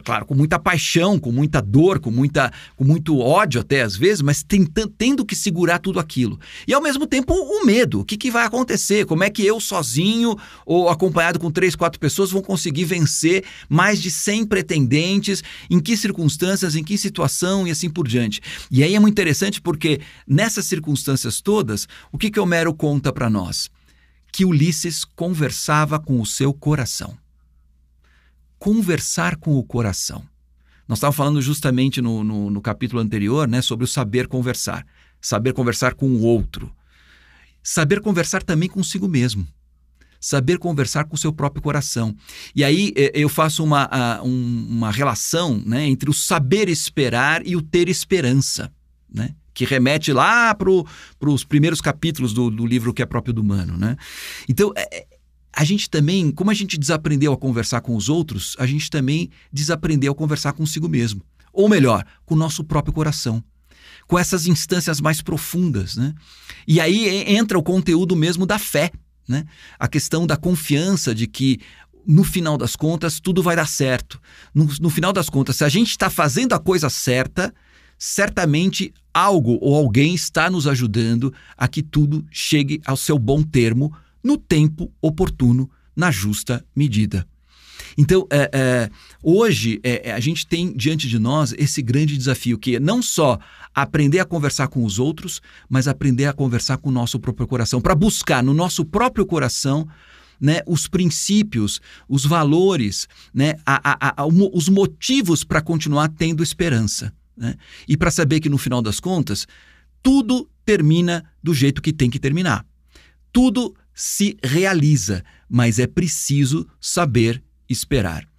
claro, 0.05 0.26
com 0.26 0.35
muita 0.35 0.59
paixão, 0.59 1.19
com 1.19 1.33
muita 1.33 1.61
dor, 1.61 1.99
com, 1.99 2.11
muita, 2.11 2.53
com 2.76 2.85
muito 2.85 3.19
ódio 3.19 3.61
até 3.61 3.83
às 3.83 3.97
vezes, 3.97 4.23
mas 4.23 4.43
tentando, 4.43 4.93
tendo 4.97 5.25
que 5.25 5.35
segurar 5.35 5.79
tudo 5.79 5.99
aquilo. 5.99 6.38
E 6.69 6.75
ao 6.75 6.83
mesmo 6.83 7.07
tempo 7.07 7.35
o 7.35 7.64
medo, 7.64 8.00
o 8.00 8.05
que, 8.05 8.17
que 8.17 8.31
vai 8.31 8.45
acontecer? 8.45 9.07
Como 9.07 9.25
é 9.25 9.31
que 9.31 9.45
eu 9.45 9.59
sozinho 9.59 10.37
ou 10.64 10.88
acompanhado 10.88 11.41
com 11.41 11.50
três, 11.50 11.75
quatro 11.75 11.99
pessoas 11.99 12.31
vão 12.31 12.43
conseguir 12.43 12.85
vencer 12.85 13.43
mais 13.69 14.00
de 14.00 14.11
100 14.11 14.47
pretendentes? 14.47 15.43
Em 15.69 15.81
que 15.81 15.97
circunstâncias, 15.97 16.76
em 16.76 16.85
que 16.85 16.97
situação 16.97 17.67
e 17.67 17.71
assim 17.71 17.91
por 17.91 18.07
diante? 18.07 18.41
E 18.71 18.85
aí 18.85 18.95
é 18.95 19.00
muito 19.00 19.14
interessante 19.14 19.61
porque 19.61 20.00
nessas 20.29 20.67
circunstâncias 20.67 21.41
todas, 21.41 21.88
o 22.12 22.19
que, 22.19 22.31
que 22.31 22.38
Homero 22.38 22.73
conta 22.75 23.12
para 23.12 23.29
nós? 23.29 23.71
Que 24.33 24.45
Ulisses 24.45 25.05
conversava 25.05 25.99
com 25.99 26.21
o 26.21 26.27
seu 26.27 26.53
coração. 26.53 27.17
Conversar 28.59 29.37
com 29.37 29.57
o 29.57 29.63
coração. 29.63 30.23
Nós 30.87 30.99
estávamos 30.99 31.17
falando 31.17 31.43
justamente 31.43 32.03
no, 32.03 32.25
no, 32.25 32.51
no, 32.51 32.61
capítulo 32.61 33.01
anterior 33.01 33.47
né, 33.47 33.63
sobre 33.63 33.85
o 33.85 33.89
saber 33.89 34.27
conversar. 34.27 34.85
Saber 35.21 35.53
conversar 35.53 35.95
com 35.95 36.09
o 36.09 36.23
outro. 36.23 36.73
Saber 37.63 38.01
conversar 38.01 38.43
também 38.43 38.69
consigo 38.69 39.07
mesmo. 39.07 39.47
Saber 40.21 40.59
conversar 40.59 41.05
com 41.05 41.15
o 41.15 41.19
seu 41.19 41.33
próprio 41.33 41.63
coração. 41.63 42.15
E 42.55 42.65
aí 42.65 42.93
eh, 42.97 43.13
eu 43.15 43.29
faço 43.29 43.63
uma, 43.63 44.21
uma 44.21 44.91
relação 44.91 45.63
né, 45.65 45.87
entre 45.87 46.11
o 46.11 46.13
saber 46.13 46.69
esperar 46.69 47.47
e 47.47 47.55
o 47.55 47.63
ter 47.63 47.89
esperança. 47.89 48.73
Né? 49.09 49.35
Que 49.52 49.64
remete 49.64 50.12
lá 50.12 50.54
para 50.54 50.71
os 51.30 51.45
primeiros 51.45 51.80
capítulos 51.80 52.33
do, 52.33 52.50
do, 52.50 52.66
livro 52.66 52.95
que 52.95 53.02
é 53.02 53.07
próprio 53.07 53.35
do 53.35 53.40
humano. 53.40 53.76
Né? 53.76 53.97
Então, 54.49 54.73
é, 54.76 54.99
é, 54.99 55.07
a 55.52 55.64
gente 55.64 55.90
também, 55.90 56.30
como 56.30 56.50
a 56.50 56.54
gente 56.54 56.78
desaprendeu 56.78 57.33
a 57.33 57.37
conversar 57.37 57.80
com 57.80 57.97
os 57.97 58.09
outros, 58.09 58.57
a 58.59 58.66
gente 58.66 58.88
também 58.88 59.30
desaprendeu 59.52 60.12
a 60.12 60.14
conversar 60.14 60.52
consigo 60.52 60.88
mesmo. 60.88 61.23
Ou 61.52 61.69
melhor, 61.69 62.04
com 62.25 62.35
o 62.35 62.38
nosso 62.38 62.62
próprio 62.62 62.95
coração. 62.95 63.42
Com 64.07 64.19
essas 64.19 64.47
instâncias 64.47 65.00
mais 65.00 65.21
profundas. 65.21 65.97
Né? 65.97 66.14
E 66.66 66.80
aí 66.80 67.25
entra 67.33 67.59
o 67.59 67.62
conteúdo 67.62 68.14
mesmo 68.14 68.47
da 68.47 68.59
fé. 68.59 68.92
Né? 69.28 69.45
A 69.78 69.88
questão 69.88 70.26
da 70.26 70.37
confiança 70.37 71.14
de 71.14 71.26
que 71.26 71.61
no 72.07 72.25
final 72.25 72.57
das 72.57 72.75
contas, 72.75 73.21
tudo 73.21 73.42
vai 73.42 73.54
dar 73.54 73.69
certo. 73.69 74.21
No, 74.54 74.69
no 74.80 74.90
final 74.90 75.12
das 75.12 75.28
contas, 75.28 75.57
se 75.57 75.64
a 75.64 75.69
gente 75.69 75.90
está 75.90 76.09
fazendo 76.09 76.54
a 76.54 76.59
coisa 76.59 76.88
certa, 76.88 77.54
certamente 78.02 78.95
algo 79.12 79.59
ou 79.61 79.76
alguém 79.76 80.14
está 80.14 80.49
nos 80.49 80.66
ajudando 80.66 81.35
a 81.54 81.69
que 81.69 81.83
tudo 81.83 82.25
chegue 82.30 82.80
ao 82.87 82.97
seu 82.97 83.19
bom 83.19 83.42
termo 83.42 83.92
no 84.25 84.38
tempo 84.38 84.90
oportuno, 85.02 85.71
na 85.95 86.11
justa 86.11 86.64
medida. 86.75 87.26
Então, 87.99 88.26
é, 88.30 88.50
é, 88.54 88.90
hoje, 89.23 89.80
é, 89.83 90.12
a 90.12 90.21
gente 90.21 90.47
tem 90.47 90.75
diante 90.75 91.09
de 91.09 91.19
nós 91.19 91.52
esse 91.59 91.83
grande 91.83 92.16
desafio, 92.16 92.59
que 92.59 92.76
é 92.76 92.80
não 92.80 93.02
só 93.02 93.38
aprender 93.75 94.21
a 94.21 94.25
conversar 94.25 94.69
com 94.69 94.83
os 94.85 94.99
outros, 94.99 95.42
mas 95.69 95.87
aprender 95.87 96.25
a 96.25 96.33
conversar 96.33 96.78
com 96.78 96.88
o 96.88 96.92
nosso 96.92 97.21
próprio 97.21 97.47
coração, 97.47 97.83
para 97.83 97.95
buscar 97.95 98.42
no 98.42 98.54
nosso 98.54 98.83
próprio 98.85 99.26
coração 99.26 99.87
né, 100.40 100.61
os 100.66 100.88
princípios, 100.88 101.83
os 102.09 102.25
valores, 102.25 103.07
né, 103.35 103.57
a, 103.66 104.09
a, 104.09 104.23
a, 104.23 104.26
os 104.26 104.71
motivos 104.71 105.45
para 105.45 105.61
continuar 105.61 106.09
tendo 106.09 106.42
esperança. 106.42 107.12
Né? 107.40 107.56
E 107.88 107.97
para 107.97 108.11
saber 108.11 108.38
que 108.38 108.50
no 108.50 108.59
final 108.59 108.82
das 108.82 109.00
contas, 109.00 109.49
tudo 110.02 110.49
termina 110.64 111.25
do 111.42 111.54
jeito 111.54 111.80
que 111.80 111.92
tem 111.92 112.11
que 112.11 112.18
terminar. 112.18 112.66
Tudo 113.32 113.75
se 113.94 114.37
realiza, 114.42 115.25
mas 115.49 115.78
é 115.78 115.87
preciso 115.87 116.68
saber 116.78 117.42
esperar. 117.68 118.30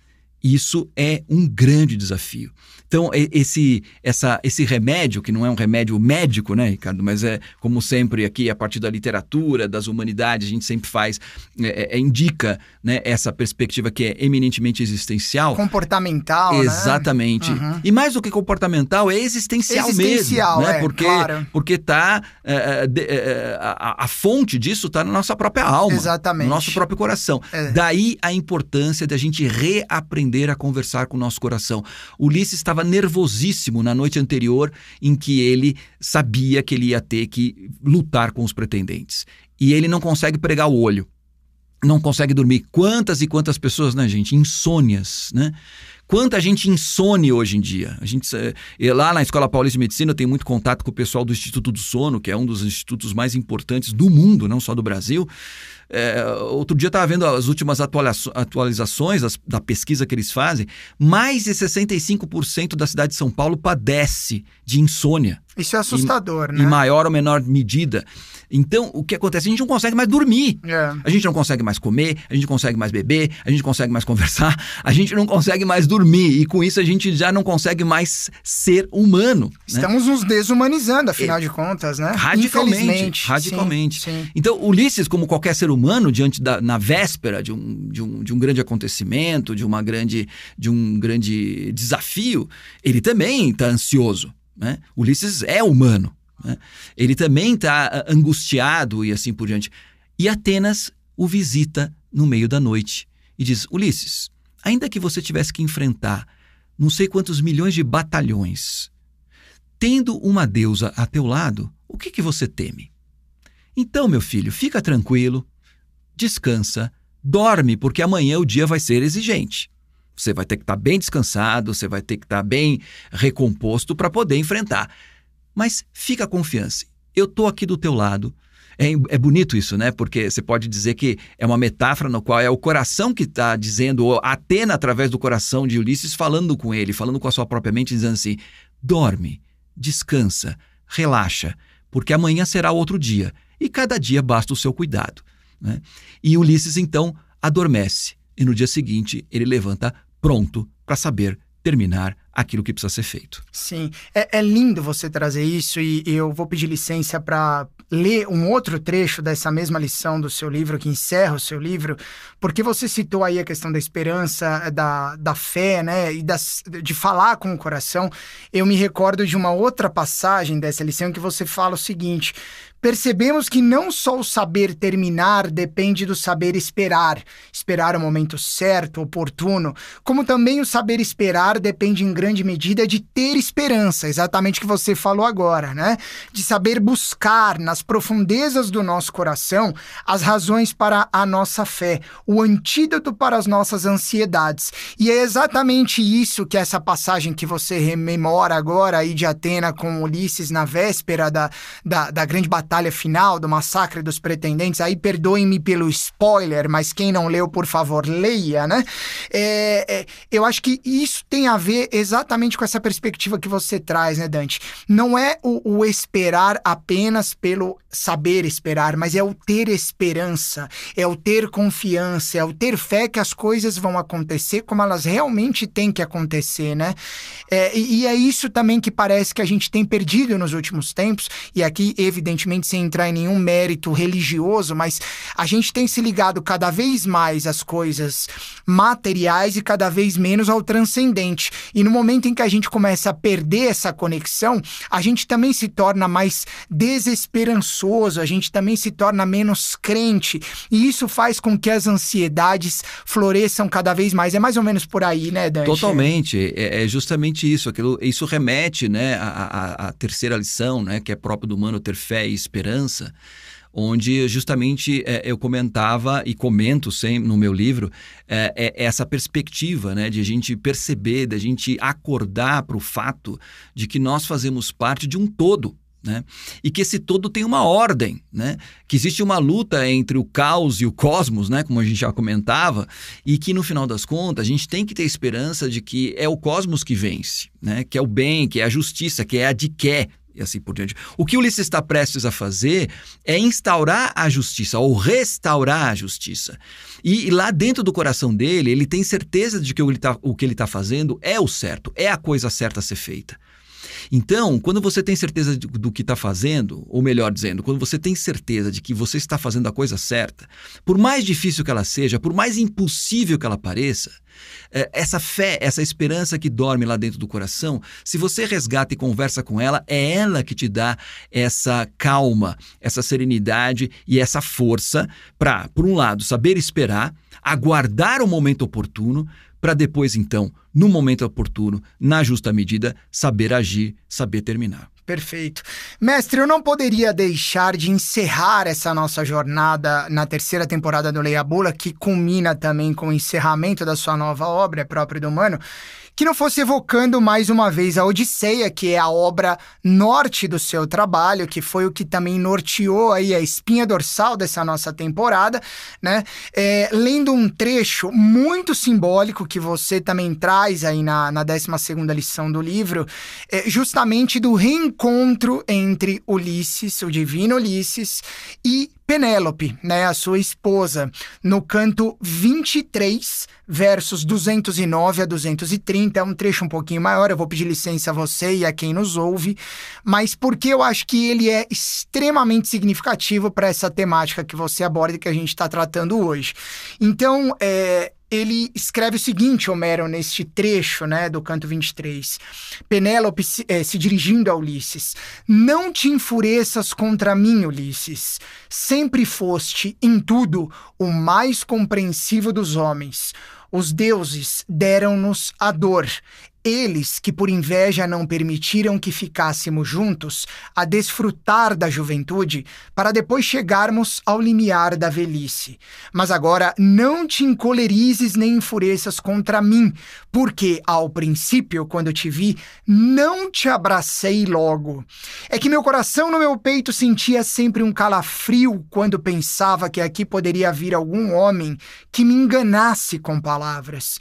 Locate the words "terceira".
259.93-260.37, 340.25-340.65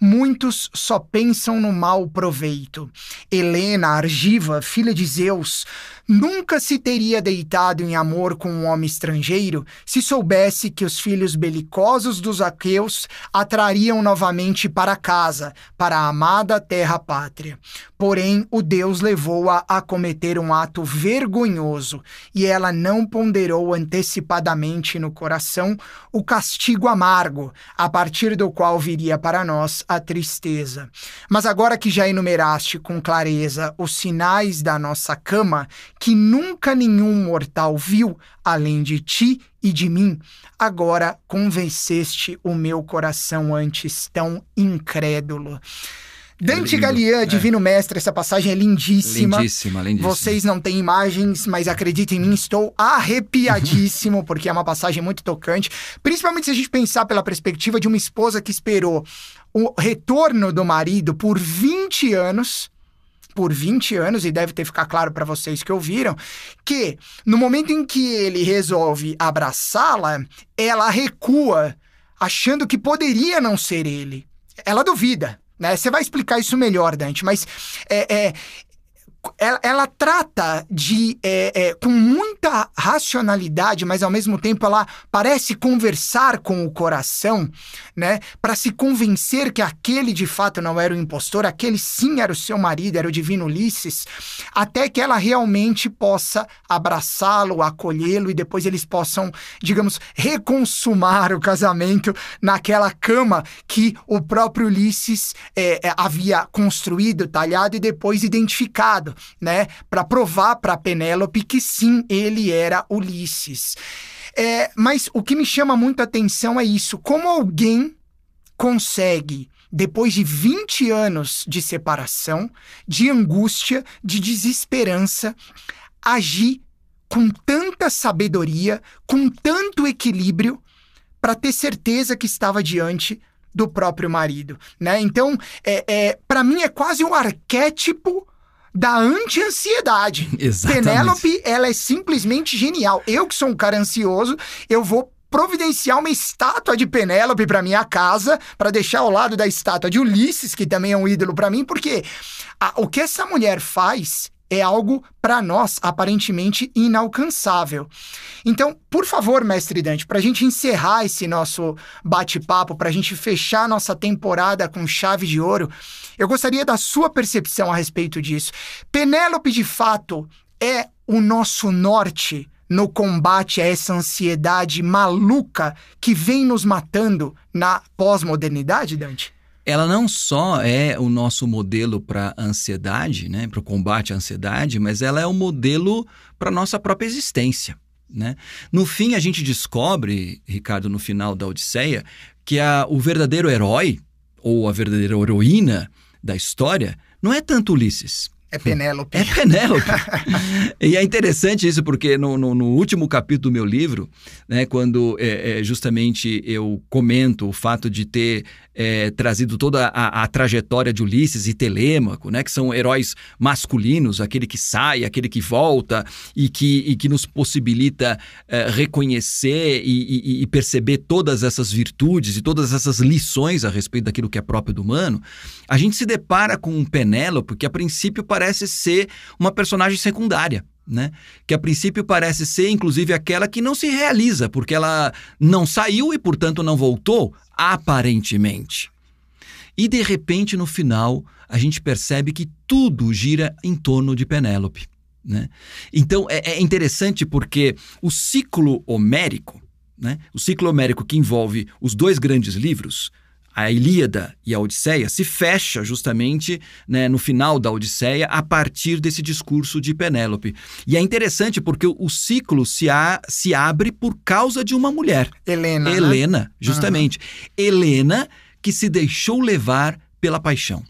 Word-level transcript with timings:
Muitos 0.00 0.68
só 0.74 0.98
pensam 0.98 1.60
no 1.60 1.72
mau 1.82 2.06
proveito. 2.06 2.88
Helena, 3.28 3.88
argiva, 3.88 4.62
filha 4.62 4.94
de 4.94 5.04
Zeus, 5.04 5.66
nunca 6.08 6.60
se 6.60 6.78
teria 6.78 7.22
deitado 7.22 7.82
em 7.82 7.96
amor 7.96 8.36
com 8.36 8.50
um 8.50 8.66
homem 8.66 8.86
estrangeiro 8.86 9.64
se 9.84 10.02
soubesse 10.02 10.70
que 10.70 10.84
os 10.84 10.98
filhos 10.98 11.36
belicosos 11.36 12.20
dos 12.20 12.40
aqueus 12.40 13.08
atrariam 13.32 14.02
novamente 14.02 14.68
para 14.68 14.96
casa, 14.96 15.52
para 15.76 15.98
a 15.98 16.08
amada 16.08 16.60
terra 16.60 16.98
pátria. 16.98 17.58
Porém, 17.96 18.46
o 18.50 18.62
Deus 18.62 19.00
levou-a 19.00 19.64
a 19.68 19.80
cometer 19.80 20.38
um 20.38 20.52
ato 20.52 20.82
vergonhoso, 20.82 22.02
e 22.34 22.44
ela 22.44 22.72
não 22.72 23.06
ponderou 23.06 23.72
antecipadamente 23.72 24.98
no 24.98 25.12
coração 25.12 25.76
o 26.10 26.22
castigo 26.24 26.88
amargo, 26.88 27.52
a 27.76 27.88
partir 27.88 28.34
do 28.34 28.50
qual 28.50 28.78
viria 28.78 29.16
para 29.16 29.44
nós 29.44 29.84
a 29.88 30.00
tristeza. 30.00 30.90
Mas 31.30 31.46
agora 31.46 31.78
que 31.78 31.90
já 31.90 32.08
enumeraste 32.08 32.78
com 32.78 33.00
clareza 33.00 33.72
os 33.78 33.94
sinais 33.94 34.62
da 34.62 34.78
nossa 34.78 35.14
cama, 35.14 35.68
que 36.02 36.16
nunca 36.16 36.74
nenhum 36.74 37.14
mortal 37.26 37.78
viu 37.78 38.18
além 38.44 38.82
de 38.82 38.98
ti 38.98 39.40
e 39.62 39.72
de 39.72 39.88
mim, 39.88 40.18
agora 40.58 41.16
convenceste 41.28 42.36
o 42.42 42.56
meu 42.56 42.82
coração 42.82 43.54
antes 43.54 44.10
tão 44.12 44.44
incrédulo. 44.56 45.60
Dante 46.40 46.76
Galian, 46.76 47.20
é. 47.20 47.24
Divino 47.24 47.60
Mestre, 47.60 47.98
essa 47.98 48.12
passagem 48.12 48.50
é 48.50 48.54
lindíssima. 48.56 49.36
Lindíssima, 49.36 49.80
lindíssima. 49.80 50.08
Vocês 50.12 50.42
não 50.42 50.60
têm 50.60 50.76
imagens, 50.76 51.46
mas 51.46 51.68
acreditem 51.68 52.18
em 52.18 52.22
mim, 52.22 52.34
estou 52.34 52.74
arrepiadíssimo, 52.76 54.24
porque 54.26 54.48
é 54.48 54.52
uma 54.52 54.64
passagem 54.64 55.00
muito 55.00 55.22
tocante. 55.22 55.70
Principalmente 56.02 56.46
se 56.46 56.50
a 56.50 56.54
gente 56.54 56.68
pensar 56.68 57.04
pela 57.04 57.22
perspectiva 57.22 57.78
de 57.78 57.86
uma 57.86 57.96
esposa 57.96 58.42
que 58.42 58.50
esperou 58.50 59.06
o 59.54 59.72
retorno 59.80 60.52
do 60.52 60.64
marido 60.64 61.14
por 61.14 61.38
20 61.38 62.12
anos 62.12 62.71
por 63.34 63.52
20 63.52 63.96
anos, 63.96 64.24
e 64.24 64.32
deve 64.32 64.52
ter 64.52 64.64
ficado 64.64 64.88
claro 64.88 65.12
para 65.12 65.24
vocês 65.24 65.62
que 65.62 65.72
ouviram, 65.72 66.16
que 66.64 66.98
no 67.24 67.36
momento 67.36 67.72
em 67.72 67.84
que 67.84 68.14
ele 68.14 68.42
resolve 68.42 69.16
abraçá-la, 69.18 70.24
ela 70.56 70.90
recua, 70.90 71.74
achando 72.18 72.66
que 72.66 72.78
poderia 72.78 73.40
não 73.40 73.56
ser 73.56 73.86
ele. 73.86 74.26
Ela 74.64 74.84
duvida. 74.84 75.40
Né? 75.58 75.76
Você 75.76 75.90
vai 75.90 76.02
explicar 76.02 76.38
isso 76.38 76.56
melhor, 76.56 76.96
Dante, 76.96 77.24
mas 77.24 77.46
é, 77.88 78.12
é, 78.12 78.32
ela, 79.38 79.60
ela, 79.62 79.86
trata 79.86 80.66
de 80.68 81.16
é, 81.22 81.52
é, 81.54 81.74
com 81.74 81.88
muita 81.88 82.68
racionalidade, 82.76 83.84
mas 83.84 84.02
ao 84.02 84.10
mesmo 84.10 84.36
tempo 84.36 84.66
ela 84.66 84.86
parece 85.12 85.54
conversar 85.54 86.38
com 86.38 86.64
o 86.64 86.70
coração, 86.70 87.48
né, 87.94 88.18
para 88.40 88.56
se 88.56 88.72
convencer 88.72 89.52
que 89.52 89.62
aquele 89.62 90.12
de 90.12 90.26
fato 90.26 90.60
não 90.60 90.80
era 90.80 90.92
o 90.92 90.96
impostor, 90.96 91.46
aquele 91.46 91.78
sim 91.78 92.20
era 92.20 92.32
o 92.32 92.36
seu 92.36 92.58
marido, 92.58 92.96
era 92.96 93.06
o 93.06 93.12
divino 93.12 93.44
Ulisses, 93.44 94.06
até 94.52 94.88
que 94.88 95.00
ela 95.00 95.16
realmente 95.16 95.88
possa 95.88 96.46
abraçá-lo, 96.68 97.62
acolhê-lo 97.62 98.28
e 98.28 98.34
depois 98.34 98.66
eles 98.66 98.84
possam, 98.84 99.30
digamos, 99.62 100.00
reconsumar 100.14 101.32
o 101.32 101.40
casamento 101.40 102.12
naquela 102.40 102.90
cama 102.90 103.44
que 103.68 103.96
o 104.04 104.20
próprio 104.20 104.66
Ulisses 104.66 105.32
é, 105.54 105.86
é 105.86 105.94
havia 105.96 106.46
construído, 106.50 107.28
talhado 107.28 107.76
e 107.76 107.80
depois 107.80 108.24
identificado 108.24 109.11
né, 109.40 109.66
para 109.88 110.04
provar 110.04 110.56
para 110.56 110.76
Penélope 110.76 111.42
que 111.42 111.60
sim, 111.60 112.04
ele 112.08 112.50
era 112.50 112.84
Ulisses. 112.90 113.76
É, 114.36 114.70
mas 114.76 115.10
o 115.12 115.22
que 115.22 115.36
me 115.36 115.44
chama 115.44 115.76
muito 115.76 116.00
a 116.00 116.04
atenção 116.04 116.58
é 116.58 116.64
isso: 116.64 116.98
como 116.98 117.28
alguém 117.28 117.96
consegue, 118.56 119.50
depois 119.70 120.12
de 120.12 120.22
20 120.22 120.90
anos 120.90 121.44
de 121.46 121.60
separação, 121.60 122.50
de 122.86 123.10
angústia, 123.10 123.84
de 124.02 124.20
desesperança, 124.20 125.34
agir 126.00 126.62
com 127.08 127.28
tanta 127.28 127.90
sabedoria, 127.90 128.80
com 129.06 129.28
tanto 129.28 129.86
equilíbrio, 129.86 130.62
para 131.20 131.34
ter 131.34 131.52
certeza 131.52 132.16
que 132.16 132.26
estava 132.26 132.62
diante 132.62 133.20
do 133.54 133.68
próprio 133.68 134.08
marido, 134.08 134.58
né? 134.80 134.98
Então, 134.98 135.36
é, 135.62 135.84
é 135.86 136.18
para 136.26 136.42
mim 136.42 136.62
é 136.62 136.68
quase 136.68 137.04
um 137.04 137.12
arquétipo 137.12 138.26
da 138.74 138.96
anti-ansiedade. 138.96 140.30
Exatamente. 140.38 140.84
Penélope, 140.84 141.40
ela 141.44 141.68
é 141.68 141.72
simplesmente 141.72 142.56
genial. 142.56 143.02
Eu 143.06 143.26
que 143.26 143.34
sou 143.34 143.48
um 143.48 143.56
cara 143.56 143.78
ansioso, 143.78 144.36
eu 144.68 144.82
vou 144.82 145.12
providenciar 145.30 145.98
uma 145.98 146.10
estátua 146.10 146.76
de 146.76 146.86
Penélope 146.86 147.46
para 147.46 147.62
minha 147.62 147.84
casa, 147.84 148.38
para 148.58 148.70
deixar 148.70 149.00
ao 149.00 149.10
lado 149.10 149.34
da 149.34 149.46
estátua 149.46 149.88
de 149.88 149.98
Ulisses, 149.98 150.54
que 150.54 150.66
também 150.66 150.92
é 150.92 150.96
um 150.96 151.08
ídolo 151.08 151.34
para 151.34 151.48
mim, 151.48 151.64
porque 151.64 152.04
a, 152.60 152.74
o 152.76 152.86
que 152.86 153.00
essa 153.00 153.24
mulher 153.24 153.58
faz 153.58 154.30
é 154.50 154.60
algo 154.60 155.02
para 155.22 155.40
nós 155.40 155.78
aparentemente 155.80 156.70
inalcançável. 156.74 157.88
Então, 158.44 158.76
por 158.90 159.06
favor, 159.06 159.42
mestre 159.42 159.80
Dante, 159.80 160.06
para 160.06 160.18
a 160.18 160.20
gente 160.20 160.44
encerrar 160.44 161.06
esse 161.06 161.26
nosso 161.26 161.74
bate-papo, 162.04 162.76
para 162.76 162.90
a 162.90 162.92
gente 162.92 163.16
fechar 163.16 163.66
nossa 163.66 163.96
temporada 163.96 164.68
com 164.68 164.86
chave 164.86 165.26
de 165.26 165.40
ouro, 165.40 165.70
eu 166.18 166.28
gostaria 166.28 166.64
da 166.64 166.76
sua 166.76 167.10
percepção 167.10 167.70
a 167.70 167.76
respeito 167.76 168.20
disso. 168.20 168.52
Penélope, 168.90 169.50
de 169.50 169.64
fato, 169.64 170.28
é 170.60 170.88
o 171.06 171.20
nosso 171.20 171.70
norte 171.70 172.48
no 172.68 172.88
combate 172.88 173.60
a 173.60 173.66
essa 173.66 173.92
ansiedade 173.92 174.82
maluca 174.82 175.76
que 176.00 176.14
vem 176.14 176.44
nos 176.44 176.64
matando 176.64 177.34
na 177.52 177.82
pós-modernidade, 177.96 178.96
Dante? 178.96 179.32
ela 179.64 179.86
não 179.86 180.08
só 180.08 180.60
é 180.60 180.98
o 180.98 181.08
nosso 181.08 181.46
modelo 181.46 182.00
para 182.00 182.34
ansiedade, 182.36 183.28
né, 183.28 183.46
para 183.46 183.60
o 183.60 183.62
combate 183.62 184.12
à 184.12 184.16
ansiedade, 184.16 184.78
mas 184.78 185.02
ela 185.02 185.20
é 185.20 185.26
o 185.26 185.32
modelo 185.32 186.06
para 186.38 186.50
nossa 186.50 186.78
própria 186.78 187.06
existência. 187.06 187.76
Né? 188.10 188.36
No 188.70 188.84
fim, 188.84 189.14
a 189.14 189.20
gente 189.20 189.42
descobre, 189.42 190.42
Ricardo, 190.44 190.88
no 190.88 190.98
final 190.98 191.34
da 191.34 191.46
Odisseia, 191.46 192.04
que 192.44 192.58
a, 192.58 192.86
o 192.88 192.98
verdadeiro 192.98 193.48
herói, 193.48 194.00
ou 194.42 194.68
a 194.68 194.72
verdadeira 194.72 195.16
heroína 195.16 195.90
da 196.22 196.36
história, 196.36 196.96
não 197.22 197.32
é 197.32 197.40
tanto 197.40 197.72
Ulisses, 197.72 198.30
é 198.52 198.58
Penélope. 198.58 199.16
É 199.16 199.24
Penélope. 199.24 199.86
e 200.78 200.94
é 200.94 201.02
interessante 201.02 201.66
isso, 201.66 201.82
porque 201.82 202.18
no, 202.18 202.36
no, 202.36 202.54
no, 202.54 202.66
último 202.66 203.08
capítulo 203.08 203.50
do 203.50 203.50
meu 203.50 203.64
livro, 203.64 204.10
né, 204.46 204.66
quando 204.66 205.16
é, 205.18 205.60
é, 205.60 205.64
justamente 205.64 206.42
eu 206.44 206.82
comento 206.90 207.48
o 207.48 207.52
fato 207.52 207.88
de 207.88 208.04
ter 208.04 208.44
é, 208.74 209.10
trazido 209.10 209.58
toda 209.58 209.88
a, 209.88 210.22
a, 210.22 210.26
trajetória 210.26 210.92
de 210.92 211.02
Ulisses 211.02 211.46
e 211.46 211.54
Telêmaco, 211.54 212.30
né, 212.30 212.42
que 212.42 212.50
são 212.50 212.72
heróis 212.72 213.14
masculinos, 213.38 214.20
aquele 214.20 214.46
que 214.46 214.58
sai, 214.58 215.04
aquele 215.04 215.28
que 215.28 215.40
volta 215.40 216.04
e 216.34 216.48
que, 216.48 216.78
e 216.86 216.96
que 216.96 217.08
nos 217.08 217.26
possibilita 217.26 218.18
é, 218.48 218.68
reconhecer 218.70 219.82
e, 219.84 220.40
e, 220.40 220.42
e, 220.42 220.46
perceber 220.46 220.98
todas 220.98 221.42
essas 221.42 221.70
virtudes 221.70 222.36
e 222.36 222.42
todas 222.42 222.72
essas 222.72 222.98
lições 222.98 223.64
a 223.64 223.68
respeito 223.68 224.04
daquilo 224.04 224.28
que 224.28 224.38
é 224.38 224.42
próprio 224.42 224.74
do 224.74 224.82
humano, 224.82 225.22
a 225.68 225.76
gente 225.76 225.96
se 225.96 226.06
depara 226.06 226.56
com 226.56 226.74
um 226.74 226.84
Penélope 226.84 227.56
que 227.56 227.66
a 227.66 227.70
princípio 227.70 228.22
parece 228.22 228.66
ser 228.66 229.08
uma 229.38 229.52
personagem 229.52 229.98
secundária. 229.98 230.64
Né? 230.86 231.12
Que 231.46 231.54
a 231.54 231.58
princípio 231.58 232.04
parece 232.04 232.44
ser, 232.44 232.68
inclusive, 232.68 233.12
aquela 233.12 233.46
que 233.46 233.60
não 233.60 233.74
se 233.74 233.88
realiza, 233.88 234.48
porque 234.48 234.74
ela 234.74 235.12
não 235.38 235.64
saiu 235.64 236.12
e, 236.12 236.18
portanto, 236.18 236.62
não 236.62 236.76
voltou, 236.76 237.34
aparentemente. 237.56 238.90
E 239.76 239.88
de 239.88 240.02
repente, 240.02 240.56
no 240.56 240.66
final, 240.66 241.24
a 241.48 241.56
gente 241.58 241.80
percebe 241.80 242.32
que 242.32 242.48
tudo 242.66 243.12
gira 243.12 243.54
em 243.62 243.74
torno 243.74 244.16
de 244.16 244.26
Penélope. 244.26 244.86
Né? 245.24 245.48
Então 245.92 246.26
é, 246.28 246.52
é 246.52 246.60
interessante 246.60 247.24
porque 247.24 247.76
o 248.00 248.10
ciclo 248.10 248.82
homérico, 248.86 249.62
né? 249.96 250.18
o 250.34 250.38
ciclo 250.38 250.68
homérico 250.68 251.04
que 251.04 251.16
envolve 251.16 251.68
os 251.80 251.94
dois 251.94 252.18
grandes 252.18 252.54
livros, 252.54 253.10
a 253.54 253.70
Ilíada 253.70 254.34
e 254.44 254.54
a 254.54 254.58
Odisseia 254.58 255.08
se 255.08 255.24
fecha 255.24 255.84
justamente 255.84 256.60
né, 256.86 257.08
no 257.08 257.18
final 257.18 257.58
da 257.58 257.70
Odisseia 257.70 258.26
a 258.26 258.42
partir 258.42 259.00
desse 259.00 259.22
discurso 259.22 259.80
de 259.80 259.94
Penélope. 259.94 260.54
E 260.86 260.96
é 260.96 261.00
interessante 261.00 261.60
porque 261.60 261.86
o, 261.86 262.08
ciclo 262.08 262.64
se, 262.64 262.88
a, 262.88 263.20
se 263.28 263.54
abre 263.54 263.92
por 263.92 264.16
causa 264.24 264.64
de 264.64 264.74
uma 264.74 264.90
mulher. 264.90 265.28
Helena. 265.46 265.90
Né? 265.90 265.96
Helena, 265.96 266.38
né? 266.38 266.50
justamente. 266.60 267.18
Uhum. 267.18 267.64
Helena 267.64 268.28
que 268.60 268.72
se 268.72 268.88
deixou 268.88 269.40
levar 269.40 269.98
pela 270.20 270.38
paixão, 270.38 270.84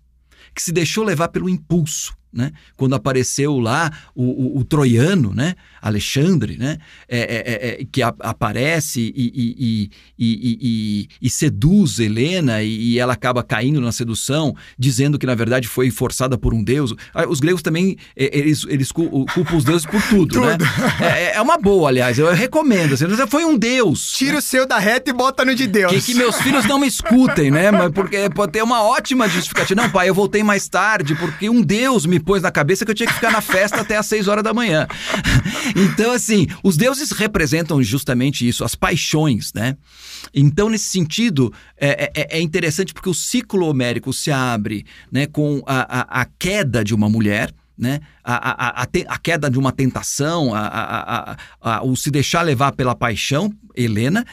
que 0.55 0.62
se 0.62 0.72
deixou 0.72 1.05
levar 1.05 1.29
pelo 1.29 1.48
impulso. 1.48 2.14
Né? 2.33 2.51
Quando 2.77 2.95
apareceu 2.95 3.59
lá 3.59 3.92
o, 4.14 4.25
o, 4.25 4.59
o 4.61 4.64
troiano, 4.64 5.35
né? 5.35 5.55
Alexandre, 5.83 6.57
né? 6.57 6.79
É, 7.09 7.18
é, 7.18 7.53
é, 7.53 7.83
é 7.83 7.87
que 7.90 8.03
a, 8.03 8.14
aparece 8.21 9.12
e, 9.14 9.33
e, 9.35 9.90
e, 10.18 11.09
e, 11.21 11.31
seduz 11.31 11.99
Helena 11.99 12.62
e, 12.62 12.99
ela 12.99 13.12
acaba 13.12 13.42
caindo 13.42 13.81
na 13.81 13.92
sedução, 13.92 14.55
dizendo 14.79 15.18
que 15.18 15.27
na 15.27 15.35
verdade 15.35 15.68
foi 15.68 15.90
forçada 15.90 16.38
por 16.38 16.55
um 16.55 16.62
deus. 16.62 16.95
Ah, 17.12 17.29
os 17.29 17.40
gregos 17.40 17.61
também 17.61 17.99
é, 18.16 18.31
eles, 18.38 18.64
eles 18.68 18.90
culpam 18.90 19.57
os 19.57 19.64
deuses 19.64 19.87
por 19.87 20.01
tudo, 20.09 20.40
né? 20.40 20.57
tudo. 20.57 20.64
né? 21.01 21.33
É, 21.35 21.40
uma 21.42 21.59
boa, 21.59 21.88
aliás, 21.88 22.18
eu 22.18 22.33
recomendo. 22.33 22.95
Assim, 22.95 23.05
foi 23.29 23.45
um 23.45 23.59
deus. 23.59 24.12
Tira 24.12 24.33
né? 24.33 24.38
o 24.38 24.42
seu 24.42 24.66
da 24.66 24.79
reta 24.79 25.11
e 25.11 25.12
bota 25.12 25.45
no 25.45 25.55
de 25.55 25.66
Deus. 25.66 25.92
Que, 25.92 26.01
que 26.01 26.14
meus 26.14 26.37
filhos 26.40 26.64
não 26.64 26.79
me 26.79 26.87
escutem, 26.87 27.51
né? 27.51 27.71
Porque 27.90 28.31
pode 28.31 28.53
ter 28.53 28.62
uma 28.62 28.83
ótima 28.83 29.29
justificativa. 29.29 29.83
Não, 29.83 29.90
pai, 29.90 30.09
eu 30.09 30.14
voltei 30.14 30.42
mais 30.42 30.68
tarde 30.68 31.14
porque 31.14 31.51
um 31.51 31.61
deus 31.61 32.07
me 32.07 32.21
pôs 32.22 32.42
na 32.42 32.50
cabeça 32.50 32.85
que 32.85 32.90
eu 32.90 32.94
tinha 32.94 33.06
que 33.06 33.14
ficar 33.14 33.30
na 33.30 33.40
festa 33.40 33.80
até 33.80 33.96
às 33.96 34.06
6 34.06 34.28
horas 34.28 34.44
da 34.44 34.54
manhã. 34.54 34.87
Então, 35.76 36.12
assim, 36.12 36.46
os 36.62 36.76
deuses 36.76 37.11
representam 37.12 37.82
justamente 37.82 38.46
isso, 38.46 38.64
as 38.64 38.74
paixões, 38.74 39.52
né? 39.54 39.76
Então, 40.35 40.68
nesse 40.68 40.87
sentido, 40.87 41.52
é, 41.76 42.11
é, 42.14 42.38
é 42.38 42.40
interessante 42.40 42.92
porque 42.92 43.08
o 43.08 43.14
ciclo 43.14 43.66
homérico 43.66 44.12
se 44.12 44.30
abre 44.30 44.85
né, 45.11 45.26
com 45.26 45.62
a, 45.66 46.00
a, 46.00 46.22
a 46.22 46.24
queda 46.38 46.85
de 46.85 46.94
uma 46.94 47.08
mulher, 47.08 47.52
né? 47.76 48.00
A, 48.22 48.35
a, 48.35 48.82
a, 48.82 48.82
a, 48.82 49.18
queda 49.18 49.50
de 49.50 49.58
uma 49.58 49.72
tentação, 49.72 50.52
a, 50.54 51.37
o 51.82 51.96
se 51.96 52.11
deixar 52.11 52.42
levar 52.42 52.72
pela 52.72 52.94
paixão, 52.94 53.52
Helena, 53.74 54.24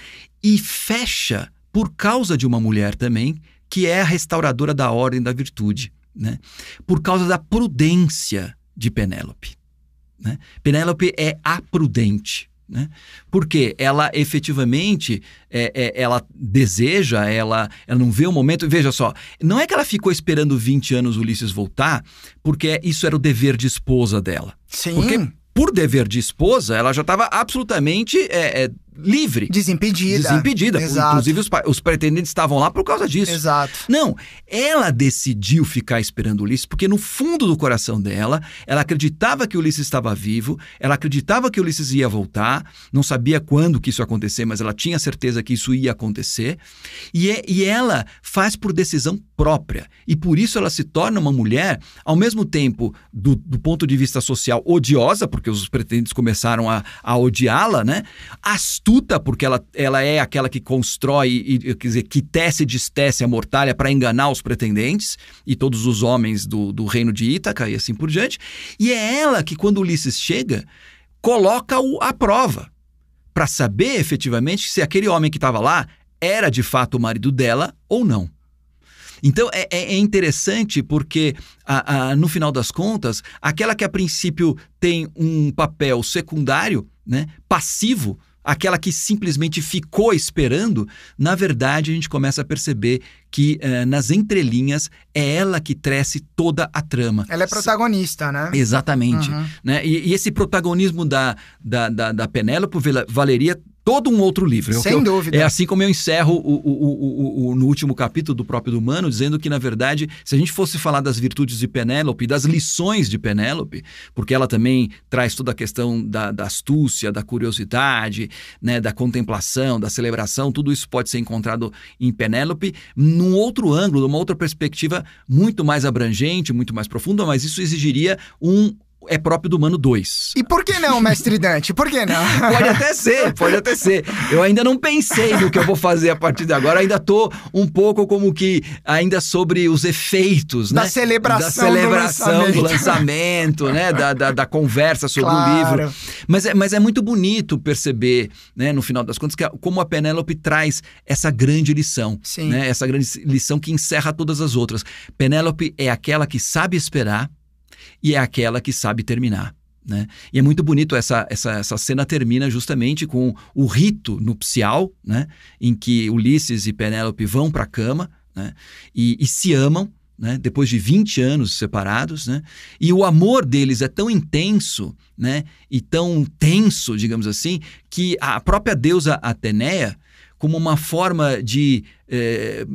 e 0.44 0.58
fecha 0.58 1.52
por 1.72 1.94
causa 1.96 2.38
de 2.38 2.46
uma 2.46 2.60
mulher 2.60 2.96
também, 2.96 3.42
que 3.70 3.86
é 3.86 4.02
a 4.02 4.06
restauradora 4.06 4.74
da 4.74 4.92
ordem 4.92 5.22
da 5.22 5.32
virtude 5.32 5.92
né? 6.20 6.38
por 6.86 7.02
causa 7.02 7.26
da 7.26 7.38
prudência 7.40 8.56
de 8.76 8.92
Penélope. 8.92 9.56
Né? 10.20 10.38
Penélope 10.62 11.14
é 11.18 11.38
a 11.44 11.62
prudente. 11.62 12.50
Né? 12.68 12.88
Porque 13.32 13.74
ela 13.80 14.12
efetivamente 14.14 15.24
é, 15.50 15.72
é, 15.74 16.02
ela 16.02 16.24
deseja, 16.36 17.28
ela, 17.28 17.68
ela 17.88 17.98
não 17.98 18.12
vê 18.12 18.28
o 18.28 18.32
momento. 18.32 18.70
Veja 18.70 18.92
só, 18.92 19.12
não 19.42 19.60
é 19.60 19.66
que 19.66 19.74
ela 19.74 19.84
ficou 19.84 20.12
esperando 20.12 20.56
20 20.56 20.94
anos 20.94 21.18
Ulisses 21.18 21.52
voltar, 21.52 22.06
porque 22.44 22.80
isso 22.84 23.08
era 23.08 23.16
o 23.16 23.20
dever 23.20 23.58
de 23.58 23.66
esposa 23.66 24.22
dela. 24.22 24.54
Sim. 24.68 24.94
Porque, 24.94 25.32
por 25.52 25.72
dever 25.72 26.08
de 26.08 26.20
esposa, 26.20 26.78
ela 26.78 26.94
já 26.94 27.02
estava 27.02 27.28
absolutamente 27.32 28.20
é, 28.30 28.66
é 28.66 28.72
livre. 29.04 29.48
Desimpedida. 29.50 30.30
Desimpedida. 30.30 30.82
Exato. 30.82 31.10
Inclusive, 31.10 31.40
os, 31.40 31.50
os, 31.66 31.80
pretendentes 31.80 32.30
estavam 32.30 32.60
lá 32.60 32.72
por 32.72 32.84
causa 32.84 33.08
disso. 33.08 33.32
Exato. 33.32 33.74
Não, 33.88 34.16
ela 34.48 34.92
decidiu 34.92 35.66
ficar 35.66 36.00
esperando 36.00 36.42
Ulisses 36.42 36.66
porque, 36.66 36.88
no 36.88 36.98
fundo 36.98 37.48
do 37.48 37.58
coração 37.58 38.02
dela, 38.02 38.42
ela 38.66 38.82
acreditava 38.82 39.48
que 39.48 39.58
Ulisses 39.58 39.82
estava 39.82 40.14
vivo, 40.14 40.60
ela 40.80 40.96
acreditava 40.96 41.50
que 41.50 41.60
Ulisses 41.60 41.92
ia 41.92 42.08
voltar, 42.08 42.72
não 42.92 43.04
sabia 43.04 43.40
quando 43.40 43.80
que 43.80 43.90
isso 43.90 44.02
ia 44.02 44.06
acontecer, 44.06 44.46
mas 44.46 44.62
ela 44.62 44.74
tinha 44.74 45.00
certeza 45.00 45.44
que 45.44 45.54
isso 45.54 45.74
ia 45.74 45.92
acontecer. 45.92 46.58
E, 47.14 47.30
é, 47.30 47.44
e 47.48 47.64
ela 47.64 48.06
faz 48.22 48.56
por 48.56 48.74
decisão 48.74 49.20
própria. 49.40 49.88
E 50.06 50.18
por 50.18 50.38
isso 50.38 50.58
ela 50.58 50.70
se 50.70 50.84
torna 50.84 51.18
uma 51.18 51.32
mulher, 51.32 51.80
ao 52.04 52.14
mesmo 52.14 52.44
tempo, 52.44 52.94
do, 53.14 53.38
do 53.38 53.58
ponto 53.58 53.88
de 53.88 53.96
vista 53.96 54.20
social, 54.20 54.62
odiosa, 54.66 55.30
porque 55.30 55.50
os 55.50 55.70
pretendentes 55.70 56.12
começaram 56.12 56.70
a, 56.70 56.84
a 57.02 57.18
odiá-la, 57.18 57.86
né? 57.86 58.04
Astuta 58.44 59.18
porque 59.18 59.46
ela, 59.46 59.64
ela 59.74 60.02
é 60.02 60.20
aquela 60.20 60.50
que 60.50 60.60
constrói, 60.60 61.30
e, 61.30 61.74
quer 61.76 61.88
dizer, 61.88 62.04
que 62.04 62.22
tece 62.22 62.64
e 62.64 62.66
destece 62.66 63.24
a 63.24 63.30
mortalha 63.30 63.74
para 63.74 63.90
enganar 63.90 64.30
os 64.30 64.42
pretendentes 64.42 65.18
e 65.48 65.56
todos 65.56 65.86
os 65.86 66.04
homens 66.04 66.46
do, 66.46 66.74
do 66.74 66.86
reino 66.86 67.14
de 67.14 67.24
Ítaca 67.32 67.70
e 67.70 67.76
assim 67.76 67.96
por 67.96 68.10
diante. 68.10 68.38
E 68.78 68.92
é 68.92 69.22
ela 69.22 69.42
que, 69.42 69.56
quando 69.56 69.78
Ulisses 69.78 70.20
chega, 70.20 70.66
coloca-o 71.22 71.98
à 72.04 72.12
prova 72.12 72.70
para 73.34 73.48
saber 73.48 74.02
efetivamente 74.02 74.70
se 74.70 74.82
aquele 74.82 75.08
homem 75.08 75.32
que 75.32 75.38
estava 75.38 75.62
lá 75.62 75.88
era 76.20 76.50
de 76.50 76.62
fato 76.62 76.96
o 76.96 77.00
marido 77.00 77.32
dela 77.32 77.74
ou 77.88 78.04
não. 78.04 78.30
Então 79.24 79.50
é, 79.54 79.68
é, 79.72 79.94
é 79.94 79.98
interessante 79.98 80.82
porque, 80.82 81.36
a, 81.66 82.10
a, 82.10 82.16
no 82.16 82.28
final 82.28 82.52
das 82.52 82.72
contas, 82.72 83.22
aquela 83.42 83.76
que 83.76 83.84
a 83.84 83.90
princípio 83.90 84.58
tem 84.80 85.08
um 85.16 85.52
papel 85.52 86.02
secundário, 86.04 86.88
né, 87.06 87.28
passivo, 87.48 88.20
aquela 88.44 88.78
que 88.78 88.92
simplesmente 88.92 89.62
ficou 89.62 90.14
esperando, 90.14 90.88
na 91.18 91.36
verdade 91.36 91.92
a 91.92 91.94
gente 91.94 92.10
começa 92.10 92.42
a 92.42 92.46
perceber 92.46 93.02
que 93.32 93.58
eh, 93.62 93.86
nas 93.86 94.10
entrelinhas 94.12 94.90
é 95.14 95.36
ela 95.36 95.60
que 95.60 95.76
tece 95.76 96.20
toda 96.36 96.70
a 96.74 96.82
trama. 96.82 97.26
Ela 97.30 97.44
é 97.44 97.48
protagonista, 97.48 98.32
né? 98.32 98.52
Exatamente. 98.54 99.30
Uhum. 99.30 99.46
Né? 99.64 99.86
E, 99.86 100.10
e, 100.10 100.14
esse 100.14 100.32
protagonismo 100.32 101.06
da, 101.06 101.36
da, 101.60 101.90
da, 101.90 102.12
da 102.12 102.28
Penélope 102.28 102.78
valeria 103.08 103.60
todo 103.90 104.12
um 104.12 104.20
outro 104.20 104.46
livro. 104.46 104.80
Sem 104.80 104.94
eu, 104.94 105.04
dúvida. 105.04 105.36
É 105.36 105.42
assim 105.42 105.66
como 105.66 105.82
eu 105.82 105.90
encerro 105.90 106.36
o, 106.36 106.56
o, 106.58 107.48
o, 107.48 107.48
o, 107.50 107.56
no 107.56 107.66
último 107.66 107.96
capítulo 107.96 108.36
do 108.36 108.46
próprio 108.46 108.74
do 108.74 108.78
Humano, 108.78 109.10
dizendo 109.10 109.40
que, 109.40 109.50
na 109.50 109.58
verdade, 109.58 110.08
se 110.24 110.36
a 110.36 110.38
gente 110.38 110.52
fosse 110.52 110.78
falar 110.78 111.02
das 111.02 111.18
virtudes 111.18 111.58
de 111.58 111.68
Penélope, 111.68 112.28
das 112.28 112.44
lições 112.46 113.10
de 113.10 113.18
Penélope, 113.18 113.84
porque 114.14 114.36
ela 114.36 114.48
também 114.48 114.92
traz 115.10 115.34
toda 115.34 115.54
a 115.54 115.56
questão 115.56 116.06
da, 116.06 116.32
da 116.32 116.44
astúcia, 116.44 117.12
da 117.12 117.24
curiosidade, 117.24 118.30
né, 118.62 118.80
da 118.80 118.92
contemplação, 118.92 119.80
da 119.80 119.90
celebração, 119.90 120.52
tudo 120.52 120.72
isso 120.72 120.88
pode 120.88 121.10
ser 121.10 121.18
encontrado 121.18 121.74
em 122.00 122.12
Penélope, 122.12 122.76
num 123.20 123.36
outro 123.36 123.74
ângulo, 123.74 124.02
numa 124.02 124.18
outra 124.18 124.36
perspectiva 124.36 125.04
muito 125.28 125.66
mais 125.66 125.84
abrangente, 125.84 126.54
muito 126.54 126.74
mais 126.74 126.88
profunda, 126.88 127.26
mas 127.26 127.44
isso 127.44 127.62
exigiria 127.62 128.18
um 128.42 128.74
é 129.10 129.18
próprio 129.18 129.50
do 129.50 129.58
Humano 129.58 129.78
2. 129.78 130.34
E 130.38 130.44
por 130.44 130.64
que 130.64 130.80
não, 130.80 131.02
mestre 131.02 131.38
Dante? 131.40 131.74
Por 131.74 131.90
que 131.90 132.06
não? 132.06 132.24
pode 132.54 132.70
até 132.70 132.94
ser, 132.94 133.34
pode 133.34 133.56
até 133.56 133.76
ser. 133.76 134.06
Eu 134.32 134.44
ainda 134.44 134.64
não 134.64 134.78
pensei 134.78 135.36
no 135.36 135.50
que 135.50 135.58
eu 135.58 135.66
vou 135.66 135.76
fazer 135.76 136.12
a 136.12 136.16
partir 136.16 136.46
de 136.46 136.54
agora. 136.54 136.80
ainda 136.80 137.00
tô 137.00 137.32
um 137.54 137.68
pouco 137.68 138.06
como 138.06 138.32
que 138.32 138.62
ainda 138.86 139.20
sobre 139.20 139.68
os 139.68 139.84
efeitos, 139.84 140.72
da 140.72 140.84
né? 140.84 140.90
Celebração 140.90 141.74
da 141.74 141.80
celebração 141.80 142.26
do 142.26 142.38
lançamento, 142.38 142.54
do 142.54 142.62
lançamento 142.62 143.70
né? 143.72 143.92
Da, 143.92 144.14
da, 144.14 144.32
da, 144.32 144.46
conversa 144.46 145.08
sobre 145.08 145.32
claro. 145.32 145.52
o 145.52 145.78
livro. 145.78 145.96
Mas 146.28 146.46
é, 146.46 146.54
mas 146.54 146.74
é 146.74 146.80
muito 146.80 147.02
bonito 147.02 147.58
perceber, 147.58 148.30
né, 148.56 148.72
no 148.72 148.82
final 148.82 149.04
das 149.04 149.18
contas, 149.18 149.36
que 149.36 149.44
a, 149.44 149.50
como 149.50 149.82
a 149.82 149.86
Penélope 149.86 150.36
traz 150.36 150.84
essa 151.06 151.32
grande 151.32 151.74
lição. 151.74 152.20
Sim. 152.22 152.50
Né? 152.50 152.68
Essa 152.68 152.86
grande 152.86 153.08
lição 153.26 153.60
que 153.60 153.72
encerra 153.72 154.14
todas 154.14 154.40
as 154.40 154.56
outras. 154.56 154.84
Penélope 155.18 155.74
é 155.78 155.90
aquela 155.90 156.28
que 156.28 156.40
sabe 156.40 156.78
esperar 156.78 157.30
e 158.02 158.16
é 158.16 158.18
aquela 158.18 158.62
que 158.62 158.74
sabe 158.74 159.04
terminar. 159.04 159.56
Né? 159.86 160.08
E 160.32 160.38
é 160.38 160.42
muito 160.42 160.62
bonito 160.62 160.96
essa, 160.96 161.26
essa, 161.30 161.52
essa 161.54 161.78
cena 161.78 162.06
termina 162.06 162.50
justamente 162.50 163.08
com 163.08 163.34
o 163.56 163.66
rito 163.66 164.20
nupcial, 164.20 164.92
né? 165.04 165.28
em 165.60 165.74
que 165.74 166.10
Ulisses 166.10 166.68
e 166.68 166.74
Penélope 166.74 167.26
vão 167.26 167.50
para 167.50 167.64
a 167.64 167.68
cama 167.68 168.10
né? 168.36 168.54
e, 168.94 169.18
e 169.20 169.26
se 169.26 169.54
amam, 169.54 169.92
né? 170.18 170.38
depois 170.38 170.70
de 170.70 170.78
20 170.78 171.22
anos 171.22 171.58
separados, 171.58 172.28
né? 172.28 172.44
e 172.80 172.94
o 172.94 173.04
amor 173.04 173.46
deles 173.46 173.82
é 173.82 173.88
tão 173.88 174.10
intenso 174.10 174.96
né? 175.18 175.44
e 175.72 175.82
tão 175.82 176.26
tenso, 176.38 176.96
digamos 176.96 177.26
assim, 177.26 177.60
que 177.90 178.16
a 178.22 178.40
própria 178.40 178.76
deusa 178.76 179.16
Ateneia 179.16 179.98
como 180.40 180.58
uma 180.58 180.78
forma 180.78 181.44
de 181.44 181.84
é, 182.08 182.66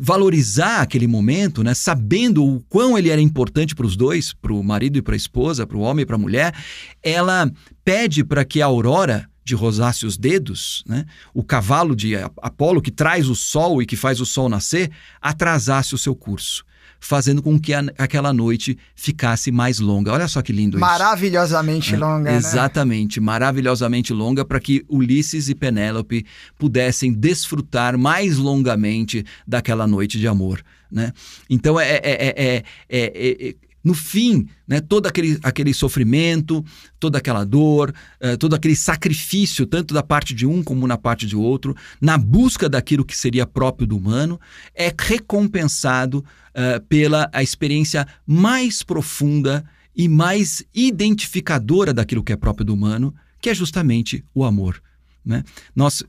valorizar 0.00 0.80
aquele 0.80 1.08
momento, 1.08 1.64
né? 1.64 1.74
sabendo 1.74 2.44
o 2.44 2.60
quão 2.68 2.96
ele 2.96 3.10
era 3.10 3.20
importante 3.20 3.74
para 3.74 3.84
os 3.84 3.96
dois, 3.96 4.32
para 4.32 4.52
o 4.52 4.62
marido 4.62 4.96
e 4.96 5.02
para 5.02 5.14
a 5.14 5.16
esposa, 5.16 5.66
para 5.66 5.76
o 5.76 5.80
homem 5.80 6.04
e 6.04 6.06
para 6.06 6.14
a 6.14 6.18
mulher, 6.18 6.54
ela 7.02 7.50
pede 7.84 8.22
para 8.22 8.44
que 8.44 8.62
a 8.62 8.66
Aurora 8.66 9.28
de 9.44 9.56
rosasse 9.56 10.06
os 10.06 10.16
dedos, 10.16 10.84
né? 10.86 11.04
o 11.34 11.42
cavalo 11.42 11.96
de 11.96 12.14
Apolo 12.16 12.80
que 12.80 12.92
traz 12.92 13.28
o 13.28 13.34
sol 13.34 13.82
e 13.82 13.86
que 13.86 13.96
faz 13.96 14.20
o 14.20 14.26
sol 14.26 14.48
nascer, 14.48 14.90
atrasasse 15.20 15.94
o 15.94 15.98
seu 15.98 16.14
curso 16.14 16.64
fazendo 17.00 17.42
com 17.42 17.58
que 17.58 17.72
a, 17.72 17.84
aquela 17.96 18.32
noite 18.32 18.76
ficasse 18.94 19.50
mais 19.50 19.78
longa. 19.78 20.12
Olha 20.12 20.28
só 20.28 20.42
que 20.42 20.52
lindo 20.52 20.76
isso. 20.76 20.80
Maravilhosamente 20.80 21.94
é, 21.94 21.98
longa, 21.98 22.32
Exatamente, 22.32 23.20
né? 23.20 23.26
maravilhosamente 23.26 24.12
longa 24.12 24.44
para 24.44 24.60
que 24.60 24.84
Ulisses 24.88 25.48
e 25.48 25.54
Penélope 25.54 26.26
pudessem 26.58 27.12
desfrutar 27.12 27.96
mais 27.96 28.36
longamente 28.36 29.24
daquela 29.46 29.86
noite 29.86 30.18
de 30.18 30.26
amor. 30.26 30.62
Né? 30.90 31.12
Então 31.50 31.78
é, 31.78 32.00
é, 32.02 32.64
é, 32.88 33.54
no 33.88 33.94
fim, 33.94 34.46
né, 34.66 34.82
todo 34.82 35.06
aquele, 35.06 35.38
aquele 35.42 35.72
sofrimento, 35.72 36.62
toda 37.00 37.16
aquela 37.16 37.42
dor, 37.42 37.94
eh, 38.20 38.36
todo 38.36 38.52
aquele 38.54 38.76
sacrifício, 38.76 39.64
tanto 39.64 39.94
da 39.94 40.02
parte 40.02 40.34
de 40.34 40.44
um 40.44 40.62
como 40.62 40.86
na 40.86 40.98
parte 40.98 41.26
de 41.26 41.34
outro, 41.34 41.74
na 41.98 42.18
busca 42.18 42.68
daquilo 42.68 43.02
que 43.02 43.16
seria 43.16 43.46
próprio 43.46 43.86
do 43.86 43.96
humano, 43.96 44.38
é 44.74 44.94
recompensado 44.94 46.18
uh, 46.18 46.84
pela 46.86 47.30
a 47.32 47.42
experiência 47.42 48.06
mais 48.26 48.82
profunda 48.82 49.64
e 49.96 50.06
mais 50.06 50.62
identificadora 50.74 51.94
daquilo 51.94 52.22
que 52.22 52.34
é 52.34 52.36
próprio 52.36 52.66
do 52.66 52.74
humano, 52.74 53.14
que 53.40 53.48
é 53.48 53.54
justamente 53.54 54.22
o 54.34 54.44
amor. 54.44 54.82
Né? 55.24 55.42
Nós 55.74 56.04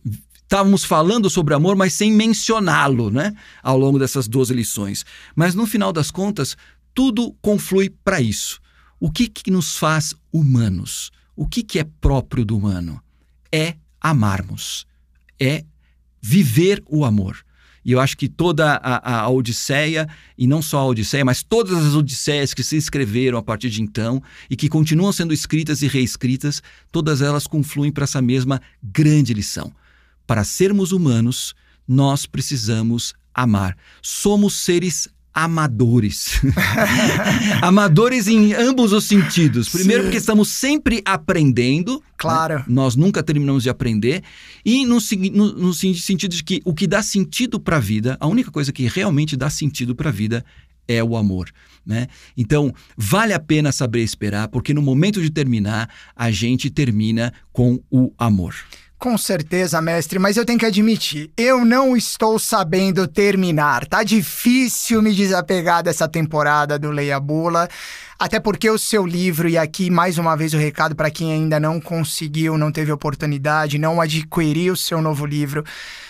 estávamos 0.49 0.83
falando 0.83 1.29
sobre 1.29 1.53
amor, 1.53 1.75
mas 1.75 1.93
sem 1.93 2.11
mencioná-lo 2.11 3.09
né? 3.09 3.33
ao 3.61 3.77
longo 3.77 3.99
dessas 3.99 4.27
12 4.27 4.53
lições. 4.53 5.05
Mas 5.35 5.53
no 5.53 5.67
final 5.67 5.93
das 5.93 6.09
contas, 6.09 6.57
tudo 6.93 7.35
conflui 7.41 7.89
para 7.89 8.21
isso. 8.21 8.59
O 8.99 9.11
que, 9.11 9.27
que 9.27 9.49
nos 9.49 9.77
faz 9.77 10.13
humanos? 10.31 11.11
O 11.35 11.47
que, 11.47 11.63
que 11.63 11.79
é 11.79 11.83
próprio 11.83 12.43
do 12.43 12.57
humano? 12.57 13.01
É 13.51 13.75
amarmos, 14.01 14.85
é 15.39 15.63
viver 16.21 16.83
o 16.87 17.05
amor. 17.05 17.45
E 17.83 17.93
eu 17.93 17.99
acho 17.99 18.17
que 18.17 18.27
toda 18.27 18.73
a, 18.75 19.21
a, 19.21 19.29
Odisseia, 19.29 20.07
e 20.37 20.45
não 20.45 20.61
só 20.61 20.79
a 20.79 20.85
Odisseia, 20.85 21.23
mas 21.23 21.41
todas 21.41 21.77
as 21.77 21.95
Odisseias 21.95 22.53
que 22.53 22.61
se 22.61 22.75
escreveram 22.75 23.37
a 23.37 23.41
partir 23.41 23.69
de 23.69 23.81
então 23.81 24.21
e 24.49 24.55
que 24.55 24.67
continuam 24.67 25.11
sendo 25.11 25.33
escritas 25.33 25.81
e 25.81 25.87
reescritas, 25.87 26.61
todas 26.91 27.21
elas 27.21 27.47
confluem 27.47 27.91
para 27.91 28.03
essa 28.03 28.21
mesma 28.21 28.61
grande 28.83 29.33
lição. 29.33 29.73
Para 30.27 30.43
sermos 30.43 30.91
humanos, 30.91 31.55
nós 31.87 32.25
precisamos 32.25 33.13
amar. 33.33 33.77
Somos 34.01 34.53
seres 34.55 35.07
amadores. 35.33 36.41
amadores 37.61 38.27
em 38.27 38.53
ambos 38.53 38.91
os 38.91 39.05
sentidos. 39.05 39.69
Primeiro, 39.69 40.03
Sim. 40.03 40.07
porque 40.07 40.17
estamos 40.17 40.49
sempre 40.49 41.01
aprendendo. 41.05 41.95
Né? 41.95 42.01
Claro. 42.17 42.55
Né? 42.59 42.65
Nós 42.67 42.95
nunca 42.95 43.23
terminamos 43.23 43.63
de 43.63 43.69
aprender. 43.69 44.23
E 44.65 44.85
no, 44.85 44.97
no, 45.31 45.53
no 45.53 45.73
sentido 45.73 46.35
de 46.35 46.43
que 46.43 46.61
o 46.65 46.73
que 46.73 46.87
dá 46.87 47.01
sentido 47.01 47.59
para 47.59 47.77
a 47.77 47.79
vida, 47.79 48.17
a 48.19 48.27
única 48.27 48.51
coisa 48.51 48.71
que 48.71 48.87
realmente 48.87 49.37
dá 49.37 49.49
sentido 49.49 49.95
para 49.95 50.09
a 50.09 50.13
vida 50.13 50.43
é 50.87 51.03
o 51.03 51.15
amor. 51.15 51.49
Né? 51.85 52.07
Então, 52.35 52.73
vale 52.97 53.33
a 53.33 53.39
pena 53.39 53.71
saber 53.71 54.01
esperar, 54.01 54.47
porque 54.47 54.73
no 54.73 54.81
momento 54.81 55.21
de 55.21 55.29
terminar, 55.29 55.89
a 56.15 56.31
gente 56.31 56.69
termina 56.69 57.31
com 57.53 57.79
o 57.89 58.11
amor. 58.17 58.55
Com 58.99 59.17
certeza, 59.17 59.81
mestre, 59.81 60.19
mas 60.19 60.35
eu 60.35 60.43
tenho 60.43 60.59
que 60.59 60.65
admitir, 60.65 61.31
eu 61.37 61.63
não 61.63 61.95
estou 61.95 62.37
sabendo 62.37 63.07
terminar. 63.07 63.87
Tá 63.87 64.03
difícil 64.03 65.01
me 65.01 65.13
desapegar 65.15 65.81
dessa 65.81 66.05
temporada 66.05 66.77
do 66.77 66.91
Leia 66.91 67.17
Bula. 67.17 67.69
Até 68.21 68.37
porque 68.37 68.69
o 68.69 68.77
seu 68.77 69.05
livro, 69.05 69.47
e 69.47 69.57
aqui 69.57 69.89
mais 69.89 70.17
uma 70.17 70.35
vez 70.35 70.53
o 70.53 70.57
recado 70.57 70.93
para 70.93 71.09
quem 71.09 71.31
ainda 71.31 71.57
não 71.57 71.79
conseguiu, 71.79 72.57
não 72.57 72.69
teve 72.69 72.91
oportunidade, 72.91 73.79
não 73.79 74.01
adquiriu 74.01 74.73
o 74.73 74.77
seu 74.77 75.01
novo 75.01 75.25
livro, 75.25 75.63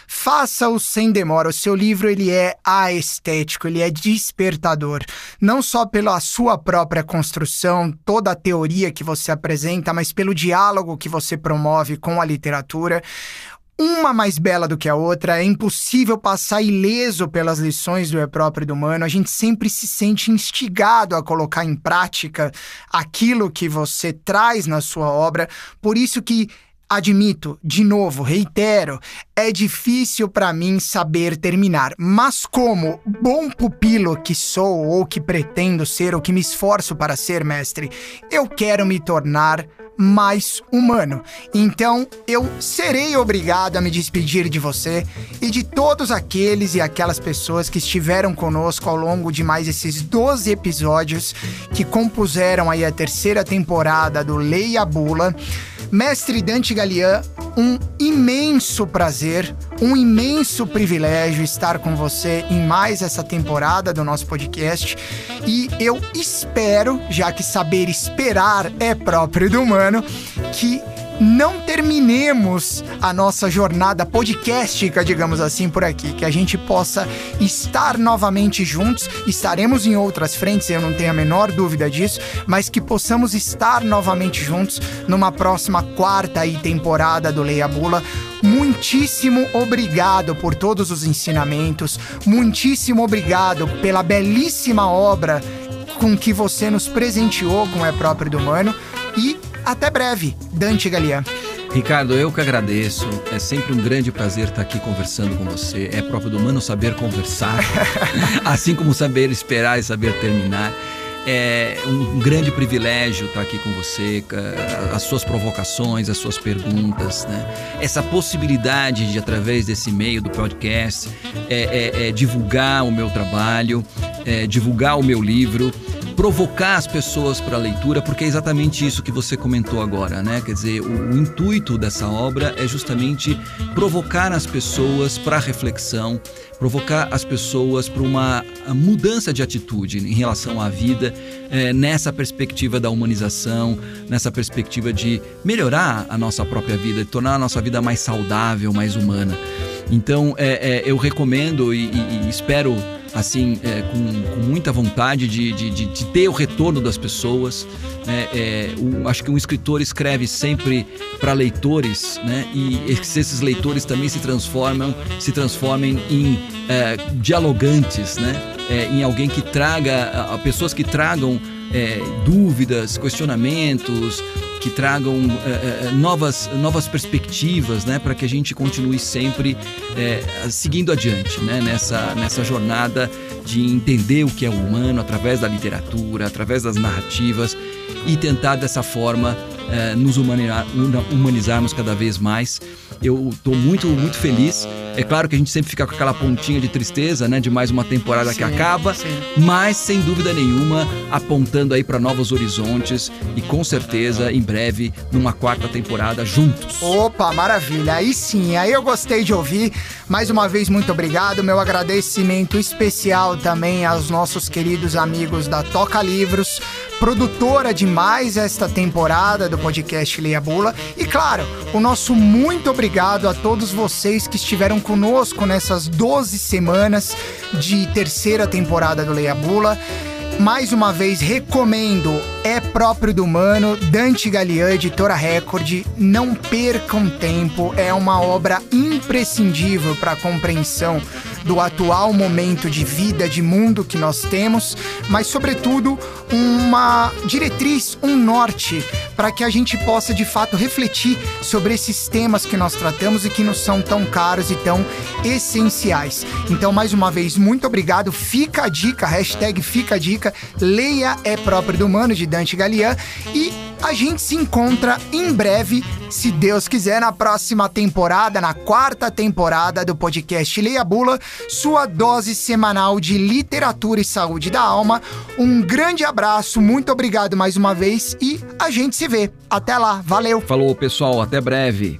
faça-o 0.08 0.80
sem 0.80 1.12
demora. 1.12 1.50
O 1.50 1.54
seu 1.54 1.76
livro 1.76 2.10
ele 2.10 2.32
é 2.32 2.56
aestético, 2.66 3.68
ele 3.68 3.80
é 3.80 3.92
despertador, 3.92 5.06
não 5.40 5.62
só 5.62 5.86
pela 5.86 6.20
sua 6.20 6.58
própria 6.58 7.04
construção, 7.04 7.94
toda 8.04 8.32
a 8.32 8.36
teoria 8.36 8.92
que 8.92 9.04
você 9.04 9.32
apresenta, 9.32 9.94
mas 9.94 10.12
pelo 10.12 10.34
diálogo 10.34 10.98
que 10.98 11.08
você 11.08 11.38
promove 11.38 11.96
com 11.96 12.20
a 12.20 12.26
literatura 12.26 13.04
uma 13.80 14.14
mais 14.14 14.38
bela 14.38 14.68
do 14.68 14.78
que 14.78 14.90
a 14.90 14.96
outra, 14.96 15.40
é 15.40 15.44
impossível 15.44 16.18
passar 16.18 16.62
ileso 16.62 17.30
pelas 17.30 17.60
lições 17.60 18.12
do 18.12 18.20
é 18.20 18.28
próprio 18.28 18.68
do 18.68 18.74
humano, 18.74 19.06
a 19.06 19.08
gente 19.08 19.30
sempre 19.30 19.70
se 19.70 19.88
sente 19.88 20.30
instigado 20.30 21.16
a 21.16 21.24
colocar 21.24 21.64
em 21.64 21.76
prática 21.76 22.52
aquilo 22.92 23.50
que 23.50 23.70
você 23.70 24.12
traz 24.12 24.68
na 24.68 24.82
sua 24.82 25.10
obra, 25.10 25.48
por 25.82 25.98
isso 25.98 26.22
que 26.22 26.50
Admito, 26.92 27.60
de 27.64 27.84
novo, 27.84 28.24
reitero, 28.24 29.00
é 29.36 29.52
difícil 29.52 30.28
para 30.28 30.52
mim 30.52 30.80
saber 30.80 31.38
terminar, 31.38 31.94
mas 32.00 32.48
como 32.48 33.00
bom 33.06 33.48
pupilo 33.48 34.20
que 34.20 34.34
sou 34.34 34.88
ou 34.88 35.06
que 35.06 35.22
pretendo 35.22 35.86
ser 35.86 36.16
ou 36.16 36.22
que 36.22 36.34
me 36.34 36.42
esforço 36.42 36.96
para 36.96 37.16
ser 37.16 37.46
mestre, 37.46 37.92
eu 38.32 38.48
quero 38.48 38.88
me 38.88 39.00
tornar 39.00 39.68
mais 39.96 40.64
humano. 40.72 41.22
Então, 41.54 42.08
eu 42.26 42.50
serei 42.60 43.16
obrigado 43.18 43.76
a 43.76 43.82
me 43.82 43.92
despedir 43.92 44.50
de 44.50 44.58
você 44.58 45.06
e 45.40 45.52
de 45.52 45.62
todos 45.62 46.10
aqueles 46.10 46.74
e 46.74 46.82
aquelas 46.82 47.20
pessoas 47.20 47.70
que 47.70 47.78
estiveram 47.78 48.34
conosco 48.34 48.90
ao 48.90 48.96
longo 48.96 49.30
de 49.30 49.44
mais 49.44 49.68
esses 49.68 50.02
12 50.02 50.50
episódios 50.50 51.36
que 51.72 51.84
compuseram 51.84 52.72
aí 52.72 52.84
a 52.84 52.92
terceira 52.92 53.44
temporada 53.44 54.24
do 54.24 54.38
Leia 54.38 54.84
Bula. 54.86 55.36
Mestre 55.92 56.42
Dante 56.42 56.74
Galian, 56.74 57.22
um 57.58 57.80
imenso 58.00 58.86
prazer, 58.86 59.54
um 59.82 59.98
imenso 59.98 60.68
privilégio 60.68 61.44
estar 61.44 61.80
com 61.80 61.96
você 61.96 62.46
em 62.50 62.66
mais 62.66 63.02
essa 63.02 63.24
temporada 63.24 63.92
do 63.92 64.04
nosso 64.04 64.26
podcast. 64.28 64.96
E 65.48 65.68
eu 65.80 66.00
espero, 66.14 67.02
já 67.10 67.32
que 67.32 67.42
saber 67.42 67.90
esperar 67.90 68.72
é 68.80 68.94
próprio 68.94 69.50
do 69.50 69.62
humano, 69.62 70.04
que 70.54 70.82
não 71.20 71.60
terminemos 71.60 72.84
a 73.02 73.14
nossa 73.14 73.50
jornada 73.50 74.06
podcastica, 74.06 75.04
digamos 75.04 75.42
assim, 75.42 75.70
por 75.70 75.84
aqui. 75.84 76.14
Que 76.14 76.26
a 76.26 76.32
gente 76.32 76.58
possa 76.58 77.08
estar 77.40 77.98
novamente 77.98 78.64
juntos. 78.64 79.10
Estaremos 79.28 79.86
em 79.86 79.96
outras 79.96 80.36
frentes, 80.36 80.70
eu 80.70 80.82
não 80.82 80.94
tenho 80.94 81.12
a 81.12 81.14
menor 81.14 81.52
dúvida 81.52 81.90
disso, 81.90 82.20
mas 82.46 82.70
que 82.70 82.80
possamos 82.80 83.34
estar 83.34 83.84
novamente 83.84 84.44
juntos 84.44 84.80
numa 85.08 85.32
próxima 85.32 85.84
quarta 85.84 86.42
aí 86.42 86.58
temporada 86.58 87.32
do 87.32 87.44
Leia 87.44 87.68
Bula. 87.68 88.02
Muitíssimo 88.42 89.46
obrigado 89.54 90.34
por 90.34 90.56
todos 90.56 90.92
os 90.92 91.04
ensinamentos, 91.04 92.00
muitíssimo 92.26 93.04
obrigado 93.04 93.68
pela 93.82 94.02
belíssima 94.02 94.90
obra 94.90 95.42
com 96.00 96.18
que 96.18 96.32
você 96.32 96.70
nos 96.70 96.88
presenteou 96.88 97.68
com 97.68 97.86
É 97.86 97.92
Próprio 97.92 98.32
do 98.32 98.38
Humano 98.38 98.74
e 99.18 99.38
até 99.66 99.90
breve, 99.90 100.36
Dante 100.52 100.90
Galian. 100.90 101.24
Ricardo, 101.74 102.16
eu 102.16 102.32
que 102.32 102.42
agradeço. 102.42 103.08
É 103.32 103.38
sempre 103.38 103.74
um 103.74 103.78
grande 103.78 104.12
prazer 104.12 104.50
estar 104.50 104.62
aqui 104.62 104.80
conversando 104.80 105.38
com 105.38 105.46
você. 105.46 105.90
É 105.94 106.02
próprio 106.02 106.32
do 106.32 106.38
humano 106.38 106.60
saber 106.60 106.96
conversar, 106.96 107.60
assim 108.44 108.74
como 108.74 108.94
saber 108.94 109.30
esperar 109.30 109.80
e 109.80 109.84
saber 109.84 110.20
terminar. 110.20 110.74
É 111.28 111.78
um 111.86 112.18
grande 112.18 112.50
privilégio 112.50 113.28
estar 113.28 113.42
aqui 113.42 113.60
com 113.60 113.72
você, 113.74 114.24
as 114.96 115.04
suas 115.04 115.24
provocações, 115.24 116.10
as 116.10 116.18
suas 116.18 116.40
perguntas, 116.40 117.28
né? 117.30 117.46
Essa 117.80 118.02
possibilidade 118.02 119.12
de, 119.12 119.20
através 119.20 119.66
desse 119.66 119.92
meio 119.92 120.24
do 120.24 120.30
podcast, 120.32 121.10
é, 121.50 122.08
é, 122.08 122.12
divulgar 122.12 122.84
o 122.84 122.92
meu 122.92 123.10
trabalho, 123.12 123.86
divulgar 124.48 124.98
o 124.98 125.04
meu 125.04 125.22
livro 125.22 125.72
provocar 126.20 126.76
as 126.76 126.86
pessoas 126.86 127.40
para 127.40 127.56
a 127.56 127.58
leitura, 127.58 128.02
porque 128.02 128.26
é 128.26 128.28
exatamente 128.28 128.86
isso 128.86 129.02
que 129.02 129.10
você 129.10 129.38
comentou 129.38 129.82
agora, 129.82 130.22
né? 130.22 130.42
Quer 130.46 130.52
dizer, 130.52 130.82
o, 130.82 131.14
o 131.14 131.18
intuito 131.18 131.78
dessa 131.78 132.10
obra 132.10 132.54
é 132.58 132.68
justamente 132.68 133.40
provocar 133.74 134.34
as 134.34 134.46
pessoas 134.46 135.18
para 135.18 135.38
a 135.38 135.40
reflexão, 135.40 136.20
provocar 136.60 137.08
as 137.10 137.24
pessoas 137.24 137.88
para 137.88 138.04
uma 138.04 138.44
mudança 138.68 139.32
de 139.32 139.42
atitude 139.42 140.00
em 140.00 140.14
relação 140.14 140.60
à 140.60 140.68
vida, 140.68 141.14
é, 141.50 141.72
nessa 141.72 142.12
perspectiva 142.12 142.82
da 142.82 142.90
humanização, 142.90 143.80
nessa 144.10 144.30
perspectiva 144.30 144.92
de 144.92 145.22
melhorar 145.42 146.06
a 146.10 146.18
nossa 146.18 146.44
própria 146.44 146.76
vida, 146.76 147.00
de 147.06 147.10
tornar 147.10 147.36
a 147.36 147.40
nossa 147.40 147.62
vida 147.62 147.82
mais 147.82 148.02
saudável, 148.02 148.74
mais 148.74 148.98
humana. 148.98 149.40
Então, 149.90 150.36
é, 150.38 150.80
é, 150.80 150.84
eu 150.86 150.98
recomendo 150.98 151.74
e, 151.74 151.86
e, 151.86 152.26
e 152.26 152.30
espero 152.30 152.76
assim, 153.14 153.60
é, 153.64 153.82
com, 153.82 154.36
com, 154.36 154.48
muita 154.48 154.72
vontade 154.72 155.28
de, 155.28 155.52
de, 155.52 155.70
de, 155.70 155.86
de, 155.86 156.06
ter 156.06 156.28
o 156.28 156.32
retorno 156.32 156.82
das 156.82 156.98
pessoas. 156.98 157.68
Né? 158.06 158.28
É, 158.34 158.70
o, 158.78 159.08
acho 159.08 159.24
que 159.24 159.32
um 159.32 159.38
escritor 159.38 159.82
escreve 159.82 160.28
sempre 160.28 160.86
para 161.20 161.34
leitores, 161.34 162.20
né? 162.24 162.48
E 162.54 162.92
esses 162.92 163.42
leitores 163.42 163.86
também 163.86 164.10
se 164.10 164.20
transformam, 164.20 164.96
se 165.20 165.32
transformem 165.32 166.00
em 166.10 166.40
é, 166.68 166.98
dialogantes, 167.16 168.18
né? 168.18 168.34
É, 168.70 168.86
em 168.86 169.04
alguém 169.04 169.28
que 169.28 169.42
traga, 169.42 170.12
a, 170.14 170.36
a 170.36 170.38
pessoas 170.38 170.74
que 170.74 170.84
tragam 170.84 171.40
é, 171.74 172.00
dúvidas, 172.26 172.98
questionamentos, 172.98 174.24
que 174.60 174.70
tragam 174.70 175.16
é, 175.46 175.88
é, 175.88 175.92
novas, 175.92 176.50
novas 176.56 176.88
perspectivas, 176.88 177.86
né, 177.86 177.98
para 177.98 178.14
que 178.14 178.26
a 178.26 178.30
gente 178.30 178.54
continue 178.54 179.00
sempre 179.00 179.58
é, 179.96 180.22
seguindo 180.50 180.92
adiante, 180.92 181.40
né, 181.42 181.62
nessa, 181.62 182.14
nessa 182.16 182.44
jornada 182.44 183.10
de 183.46 183.66
entender 183.66 184.26
o 184.26 184.30
que 184.30 184.46
é 184.46 184.50
humano 184.50 185.00
através 185.00 185.40
da 185.40 185.48
literatura, 185.48 186.28
através 186.28 186.64
das 186.64 186.76
narrativas 186.76 187.58
e 188.06 188.18
tentar 188.18 188.56
dessa 188.56 188.84
forma 188.84 189.38
é, 189.72 189.96
nos 189.96 190.18
humanizar, 190.18 190.66
humanizarmos 191.12 191.74
cada 191.74 191.96
vez 191.96 192.18
mais. 192.18 192.60
Eu 193.02 193.30
estou 193.30 193.56
muito, 193.56 193.88
muito 193.88 194.18
feliz. 194.18 194.68
É 195.00 195.04
claro 195.04 195.30
que 195.30 195.36
a 195.36 195.38
gente 195.38 195.50
sempre 195.50 195.70
fica 195.70 195.88
com 195.88 195.96
aquela 195.96 196.14
pontinha 196.14 196.60
de 196.60 196.68
tristeza, 196.68 197.26
né, 197.26 197.40
de 197.40 197.50
mais 197.50 197.72
uma 197.72 197.86
temporada 197.86 198.34
sim, 198.34 198.40
que 198.40 198.44
acaba, 198.44 198.94
sim. 198.94 199.08
mas 199.38 199.78
sem 199.78 200.02
dúvida 200.02 200.34
nenhuma 200.34 200.86
apontando 201.10 201.74
aí 201.74 201.86
para 201.86 201.98
novos 201.98 202.34
horizontes 202.34 203.10
e 203.34 203.42
com 203.42 203.64
certeza 203.64 204.30
em 204.30 204.42
breve 204.42 204.94
numa 205.10 205.32
quarta 205.32 205.70
temporada 205.70 206.26
juntos. 206.26 206.82
Opa, 206.82 207.32
maravilha! 207.32 207.94
Aí 207.94 208.14
sim, 208.14 208.58
aí 208.58 208.74
eu 208.74 208.82
gostei 208.82 209.24
de 209.24 209.34
ouvir. 209.34 209.72
Mais 210.10 210.30
uma 210.30 210.50
vez 210.50 210.68
muito 210.68 210.92
obrigado. 210.92 211.42
Meu 211.46 211.62
agradecimento 211.62 212.60
especial 212.60 213.38
também 213.38 213.86
aos 213.86 214.10
nossos 214.10 214.50
queridos 214.50 214.98
amigos 214.98 215.48
da 215.48 215.64
Toca 215.64 216.04
Livros 216.04 216.60
produtora 217.00 217.74
de 217.74 217.88
mais 217.88 218.36
esta 218.36 218.68
temporada 218.68 219.48
do 219.48 219.58
podcast 219.58 220.20
Leia 220.20 220.42
Bula. 220.42 220.76
E 220.98 221.06
claro, 221.06 221.44
o 221.74 221.80
nosso 221.80 222.14
muito 222.14 222.70
obrigado 222.70 223.28
a 223.28 223.34
todos 223.34 223.72
vocês 223.72 224.28
que 224.28 224.36
estiveram 224.36 224.82
conosco 224.90 225.46
nessas 225.46 225.88
12 225.88 226.40
semanas 226.40 227.16
de 227.54 227.86
terceira 227.94 228.48
temporada 228.48 229.06
do 229.06 229.14
Leia 229.14 229.36
Bula. 229.36 229.78
Mais 230.40 230.74
uma 230.74 230.92
vez 230.92 231.20
recomendo 231.20 232.20
É 232.44 232.60
Próprio 232.60 233.14
do 233.14 233.24
Humano, 233.24 233.78
Dante 233.92 234.32
Galian, 234.32 234.72
editora 234.72 235.14
Record. 235.14 235.86
Não 235.96 236.34
percam 236.34 237.08
tempo, 237.08 237.72
é 237.78 237.94
uma 237.94 238.20
obra 238.20 238.64
imprescindível 238.72 239.96
para 239.96 240.14
a 240.14 240.16
compreensão 240.16 241.00
do 241.46 241.60
atual 241.60 242.12
momento 242.12 242.68
de 242.68 242.84
vida, 242.84 243.30
de 243.30 243.44
mundo 243.44 243.84
que 243.84 243.98
nós 243.98 244.22
temos, 244.24 244.76
mas, 245.08 245.28
sobretudo, 245.28 246.00
uma 246.32 247.12
diretriz, 247.26 247.98
um 248.02 248.16
norte 248.16 248.84
para 249.20 249.34
que 249.34 249.44
a 249.44 249.50
gente 249.50 249.76
possa 249.80 250.14
de 250.14 250.24
fato 250.24 250.56
refletir 250.56 251.18
sobre 251.42 251.74
esses 251.74 252.08
temas 252.08 252.46
que 252.46 252.56
nós 252.56 252.74
tratamos 252.74 253.26
e 253.26 253.30
que 253.30 253.44
nos 253.44 253.58
são 253.58 253.82
tão 253.82 254.06
caros 254.06 254.50
e 254.50 254.56
tão 254.56 254.86
essenciais. 255.26 256.26
Então, 256.50 256.72
mais 256.72 256.94
uma 256.94 257.12
vez, 257.12 257.36
muito 257.36 257.68
obrigado. 257.68 258.14
Fica 258.14 258.64
a 258.64 258.70
dica, 258.70 259.06
hashtag 259.06 259.62
fica 259.62 259.96
a 259.96 259.98
dica, 259.98 260.34
leia 260.62 261.18
é 261.26 261.36
próprio 261.36 261.78
do 261.78 261.86
humano 261.86 262.16
de 262.16 262.26
Dante 262.26 262.56
Galian 262.56 262.96
e 263.36 263.52
a 263.82 263.94
gente 263.94 264.22
se 264.22 264.36
encontra 264.36 264.98
em 265.12 265.32
breve, 265.34 265.84
se 266.10 266.32
Deus 266.32 266.68
quiser, 266.68 267.00
na 267.00 267.12
próxima 267.12 267.70
temporada, 267.70 268.42
na 268.42 268.54
quarta 268.54 269.10
temporada 269.10 269.86
do 269.86 269.96
podcast 269.96 270.62
Leia 270.62 270.84
Bula, 270.84 271.18
sua 271.48 271.86
dose 271.86 272.36
semanal 272.36 273.00
de 273.00 273.18
literatura 273.18 274.02
e 274.02 274.06
saúde 274.06 274.50
da 274.50 274.60
alma. 274.60 275.02
Um 275.38 275.62
grande 275.62 276.04
abraço, 276.04 276.60
muito 276.60 276.92
obrigado 276.92 277.38
mais 277.38 277.56
uma 277.56 277.74
vez 277.74 278.18
e 278.20 278.40
a 278.60 278.70
gente 278.70 278.96
se 278.96 279.08
vê. 279.10 279.32
Até 279.50 279.78
lá, 279.78 280.02
valeu! 280.06 280.40
Falou, 280.42 280.74
pessoal, 280.76 281.22
até 281.22 281.42
breve. 281.42 282.00